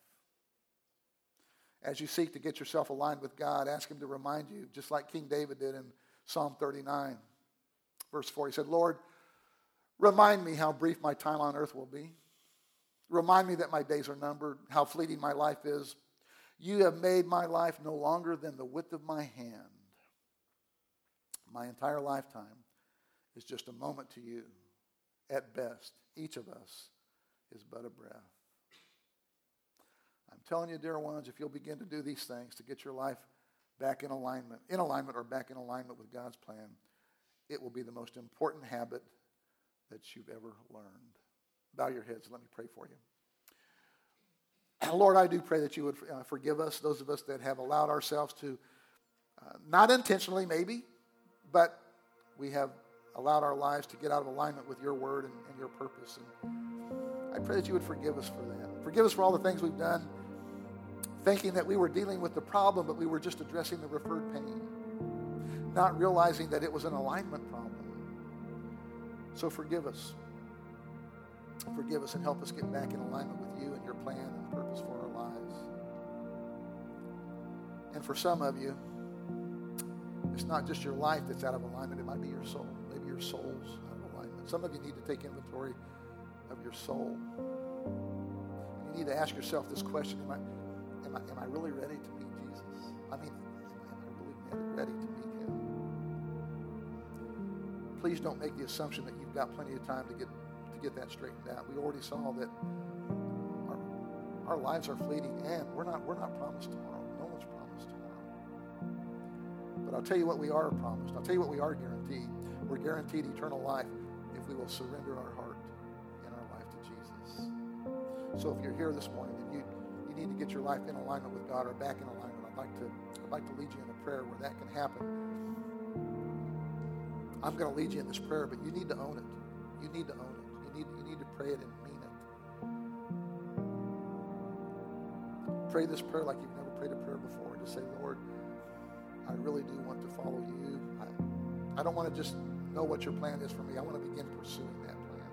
As 1.84 2.02
you 2.02 2.08
seek 2.08 2.34
to 2.34 2.40
get 2.40 2.60
yourself 2.60 2.90
aligned 2.90 3.22
with 3.22 3.36
God, 3.36 3.68
ask 3.68 3.90
Him 3.90 4.00
to 4.00 4.08
remind 4.08 4.50
you, 4.50 4.68
just 4.74 4.90
like 4.90 5.12
King 5.12 5.28
David 5.30 5.60
did 5.60 5.76
in 5.76 5.84
Psalm 6.26 6.56
39, 6.60 7.18
verse 8.12 8.30
4. 8.30 8.48
He 8.48 8.54
said, 8.54 8.68
Lord, 8.68 8.98
Remind 10.00 10.46
me 10.46 10.54
how 10.54 10.72
brief 10.72 11.02
my 11.02 11.14
time 11.14 11.42
on 11.42 11.56
earth 11.56 11.74
will 11.74 11.86
be. 11.86 12.12
Remind 13.10 13.48
me 13.48 13.56
that 13.56 13.72
my 13.72 13.84
days 13.84 14.10
are 14.10 14.16
numbered, 14.16 14.58
how 14.70 14.86
fleeting 14.86 15.20
my 15.20 15.32
life 15.32 15.66
is. 15.66 15.96
You 16.60 16.84
have 16.84 16.96
made 16.96 17.26
my 17.26 17.46
life 17.46 17.78
no 17.84 17.94
longer 17.94 18.36
than 18.36 18.58
the 18.58 18.66
width 18.66 18.94
of 18.94 19.04
my 19.04 19.24
hand. 19.24 19.54
My 21.54 21.68
entire 21.68 22.02
lifetime 22.02 22.64
is 23.36 23.44
just 23.44 23.70
a 23.70 23.74
moment 23.74 24.10
to 24.12 24.22
you. 24.22 24.44
At 25.30 25.54
best, 25.54 25.94
each 26.16 26.38
of 26.38 26.48
us 26.50 26.90
is 27.56 27.64
but 27.64 27.86
a 27.86 27.90
breath. 27.90 28.12
I'm 30.32 30.40
telling 30.48 30.70
you, 30.70 30.78
dear 30.78 31.00
ones, 31.00 31.28
if 31.28 31.40
you'll 31.40 31.50
begin 31.50 31.80
to 31.80 31.86
do 31.86 32.02
these 32.02 32.24
things 32.24 32.56
to 32.56 32.64
get 32.64 32.84
your 32.84 32.94
life 32.94 33.18
back 33.80 34.04
in 34.04 34.12
alignment, 34.12 34.62
in 34.70 34.80
alignment 34.80 35.18
or 35.18 35.24
back 35.24 35.50
in 35.52 35.58
alignment 35.58 35.98
with 35.98 36.12
God's 36.12 36.36
plan, 36.36 36.70
it 37.50 37.62
will 37.62 37.70
be 37.70 37.82
the 37.82 37.92
most 37.92 38.18
important 38.18 38.64
habit 38.66 39.04
that 39.90 40.16
you've 40.16 40.30
ever 40.30 40.54
learned. 40.70 41.18
Bow 41.78 41.88
your 41.88 42.04
heads. 42.04 42.28
Let 42.32 42.42
me 42.42 42.48
pray 42.54 42.66
for 42.74 42.88
you. 42.88 42.96
Lord, 44.94 45.16
I 45.16 45.28
do 45.28 45.40
pray 45.40 45.60
that 45.60 45.78
you 45.78 45.86
would 45.86 45.96
uh, 46.12 46.24
forgive 46.24 46.60
us, 46.60 46.80
those 46.80 47.02
of 47.02 47.10
us 47.10 47.22
that 47.24 47.40
have 47.42 47.60
allowed 47.60 47.90
ourselves 47.90 48.34
to, 48.42 48.58
uh, 49.42 49.54
not 49.70 49.92
intentionally 49.92 50.46
maybe, 50.46 50.84
but 51.52 51.80
we 52.38 52.52
have 52.52 52.72
allowed 53.16 53.44
our 53.44 53.56
lives 53.56 53.88
to 53.88 53.98
get 53.98 54.12
out 54.12 54.22
of 54.22 54.28
alignment 54.28 54.68
with 54.68 54.82
your 54.82 54.94
word 54.94 55.26
and, 55.26 55.34
and 55.50 55.58
your 55.60 55.70
purpose. 55.70 56.18
And 56.18 57.36
I 57.36 57.40
pray 57.40 57.56
that 57.56 57.68
you 57.68 57.74
would 57.74 57.84
forgive 57.84 58.18
us 58.18 58.28
for 58.28 58.42
that. 58.42 58.84
Forgive 58.84 59.06
us 59.06 59.14
for 59.14 59.24
all 59.24 59.32
the 59.32 59.50
things 59.50 59.62
we've 59.62 59.78
done, 59.78 60.08
thinking 61.24 61.54
that 61.54 61.66
we 61.66 61.76
were 61.76 61.90
dealing 61.90 62.22
with 62.22 62.34
the 62.34 62.42
problem, 62.42 62.88
but 62.88 62.98
we 62.98 63.06
were 63.06 63.20
just 63.20 63.42
addressing 63.42 63.82
the 63.82 63.88
referred 63.88 64.34
pain, 64.34 64.62
not 65.76 65.98
realizing 66.00 66.50
that 66.50 66.64
it 66.64 66.72
was 66.72 66.86
an 66.86 66.94
alignment 66.94 67.48
problem. 67.52 67.74
So 69.36 69.50
forgive 69.50 69.86
us. 69.86 70.14
Forgive 71.76 72.04
us 72.04 72.16
and 72.16 72.24
help 72.24 72.42
us 72.42 72.52
get 72.52 72.72
back 72.72 72.94
in 72.94 73.00
alignment 73.00 73.40
with 73.40 73.62
you 73.62 73.74
and 73.74 73.84
your 73.84 73.94
plan 73.96 74.18
and 74.18 74.52
purpose 74.52 74.80
for 74.80 75.00
our 75.00 75.26
lives. 75.26 75.56
And 77.94 78.04
for 78.04 78.16
some 78.16 78.42
of 78.42 78.58
you, 78.58 78.76
it's 80.34 80.46
not 80.46 80.68
just 80.68 80.84
your 80.84 80.94
life 80.94 81.24
that's 81.28 81.44
out 81.44 81.54
of 81.54 81.64
alignment, 81.64 82.00
it 82.00 82.06
might 82.06 82.22
be 82.22 82.28
your 82.28 82.46
soul. 82.46 82.68
Maybe 82.90 83.08
your 83.08 83.20
soul's 83.20 83.80
out 83.90 83.98
of 83.98 84.14
alignment. 84.14 84.50
Some 84.50 84.64
of 84.64 84.74
you 84.74 84.80
need 84.80 84.96
to 84.96 85.02
take 85.02 85.26
inventory 85.26 85.74
of 86.52 86.62
your 86.64 86.74
soul. 86.74 87.18
You 88.94 89.00
need 89.00 89.08
to 89.08 89.18
ask 89.18 89.36
yourself 89.36 89.70
this 89.70 89.82
question 89.82 90.20
Am 90.22 90.32
I, 90.32 90.36
am 91.08 91.16
I, 91.16 91.20
am 91.32 91.40
I 91.40 91.46
really 91.46 91.72
ready 91.72 91.96
to 91.96 92.10
meet 92.12 92.28
Jesus? 92.42 92.94
I 93.12 93.18
mean, 93.18 93.32
am 93.32 93.98
I 94.02 94.56
really 94.56 94.76
ready 94.76 94.92
to 94.92 94.98
meet 94.98 95.08
him? 95.42 95.68
please 98.02 98.20
don't 98.20 98.40
make 98.40 98.56
the 98.58 98.64
assumption 98.64 99.04
that 99.06 99.14
you've 99.20 99.34
got 99.34 99.54
plenty 99.54 99.74
of 99.74 99.86
time 99.86 100.08
to 100.08 100.14
get 100.14 100.28
to 100.78 100.84
get 100.84 100.96
that 100.96 101.12
straightened 101.12 101.48
out. 101.50 101.70
We 101.70 101.80
already 101.82 102.02
saw 102.02 102.32
that 102.34 102.50
our, 103.68 103.80
our 104.48 104.58
lives 104.58 104.90
are 104.90 104.96
fleeting 104.96 105.42
and 105.46 105.66
we're 105.74 105.84
not 105.84 106.06
we're 106.06 106.20
not 106.20 106.38
promised 106.38 106.70
tomorrow. 106.72 107.04
No 107.20 107.26
one's 107.26 107.46
promised 107.46 107.90
tomorrow. 107.90 108.26
But 109.86 109.96
I'll 109.96 110.04
tell 110.04 110.18
you 110.18 110.26
what 110.26 110.40
we 110.40 110.50
are 110.50 110.70
promised. 110.70 111.14
I'll 111.16 111.24
tell 111.24 111.34
you 111.34 111.42
what 111.42 111.50
we 111.50 111.60
are 111.60 111.74
guaranteed. 111.74 112.30
We're 112.68 112.78
guaranteed 112.78 113.26
eternal 113.26 113.62
life 113.62 113.88
if 114.38 114.48
we 114.48 114.56
will 114.56 114.68
surrender 114.68 115.18
our 115.18 115.34
heart 115.36 115.58
and 116.26 116.34
our 116.34 116.58
life 116.58 116.68
to 116.70 116.78
Jesus. 116.84 118.42
So 118.42 118.56
if 118.56 118.64
you're 118.64 118.76
here 118.76 118.92
this 118.92 119.10
morning 119.16 119.36
and 119.40 119.54
you, 119.54 119.64
you 120.10 120.16
need 120.16 120.38
to 120.38 120.46
get 120.46 120.54
your 120.54 120.62
life 120.62 120.82
in 120.88 120.96
alignment 120.96 121.34
with 121.34 121.48
God 121.50 121.66
or 121.66 121.74
back 121.74 121.98
in 121.98 122.08
alignment, 122.08 122.46
I'd 122.52 122.58
like 122.58 122.80
to 122.80 122.92
I'd 123.26 123.32
like 123.32 123.48
to 123.48 123.60
lead 123.60 123.72
you 123.72 123.80
in 123.84 123.90
a 123.90 124.04
prayer 124.04 124.24
where 124.24 124.38
that 124.42 124.58
can 124.60 124.68
happen. 124.76 125.28
I'm 127.44 127.56
going 127.56 127.72
to 127.72 127.78
lead 127.78 127.94
you 127.94 128.00
in 128.00 128.08
this 128.08 128.18
prayer, 128.18 128.48
but 128.48 128.58
you 128.66 128.72
need 128.72 128.90
to 128.90 128.98
own 128.98 129.18
it. 129.18 129.24
You 129.84 129.90
need 129.90 130.08
to 130.08 130.14
own 130.14 130.20
it. 130.20 130.27
You 130.78 130.86
need, 130.86 130.92
you 130.98 131.04
need 131.10 131.20
to 131.20 131.26
pray 131.36 131.50
it 131.50 131.60
and 131.60 131.72
mean 131.84 131.98
it. 132.02 132.10
Pray 135.72 135.86
this 135.86 136.02
prayer 136.02 136.24
like 136.24 136.38
you've 136.42 136.56
never 136.56 136.70
prayed 136.80 136.92
a 136.92 136.96
prayer 136.96 137.18
before. 137.18 137.58
Just 137.58 137.74
say, 137.74 137.82
Lord, 138.02 138.18
I 139.28 139.34
really 139.34 139.64
do 139.64 139.74
want 139.80 140.02
to 140.02 140.08
follow 140.16 140.40
you. 140.48 140.80
I, 141.02 141.80
I 141.80 141.84
don't 141.84 141.96
want 141.96 142.10
to 142.10 142.16
just 142.16 142.36
know 142.74 142.84
what 142.84 143.04
your 143.04 143.14
plan 143.14 143.42
is 143.42 143.52
for 143.52 143.64
me. 143.64 143.78
I 143.78 143.82
want 143.82 144.02
to 144.02 144.10
begin 144.10 144.26
pursuing 144.40 144.70
that 144.86 144.94
plan. 144.94 145.30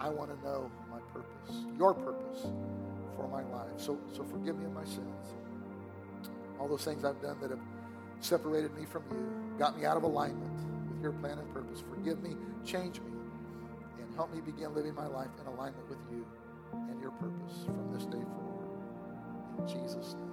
I 0.00 0.08
want 0.08 0.30
to 0.30 0.36
know 0.46 0.70
my 0.90 1.00
purpose, 1.12 1.64
your 1.78 1.94
purpose 1.94 2.46
for 3.16 3.28
my 3.28 3.42
life. 3.54 3.76
So, 3.76 3.98
so 4.12 4.24
forgive 4.24 4.58
me 4.58 4.64
of 4.64 4.72
my 4.72 4.84
sins. 4.84 5.34
All 6.58 6.68
those 6.68 6.84
things 6.84 7.04
I've 7.04 7.20
done 7.20 7.38
that 7.42 7.50
have 7.50 7.60
separated 8.20 8.74
me 8.76 8.86
from 8.86 9.04
you, 9.10 9.58
got 9.58 9.78
me 9.78 9.84
out 9.84 9.96
of 9.96 10.02
alignment 10.02 10.52
with 10.88 11.02
your 11.02 11.12
plan 11.12 11.38
and 11.38 11.52
purpose. 11.52 11.82
Forgive 11.94 12.22
me, 12.22 12.36
change 12.64 13.00
me, 13.00 13.06
and 13.10 13.19
help 14.20 14.34
me 14.34 14.40
begin 14.42 14.74
living 14.74 14.94
my 14.94 15.06
life 15.06 15.30
in 15.40 15.46
alignment 15.46 15.88
with 15.88 15.96
you 16.12 16.26
and 16.90 17.00
your 17.00 17.10
purpose 17.12 17.64
from 17.64 17.90
this 17.90 18.04
day 18.04 18.22
forward. 18.36 18.68
In 19.58 19.66
Jesus' 19.66 20.12
name. 20.12 20.29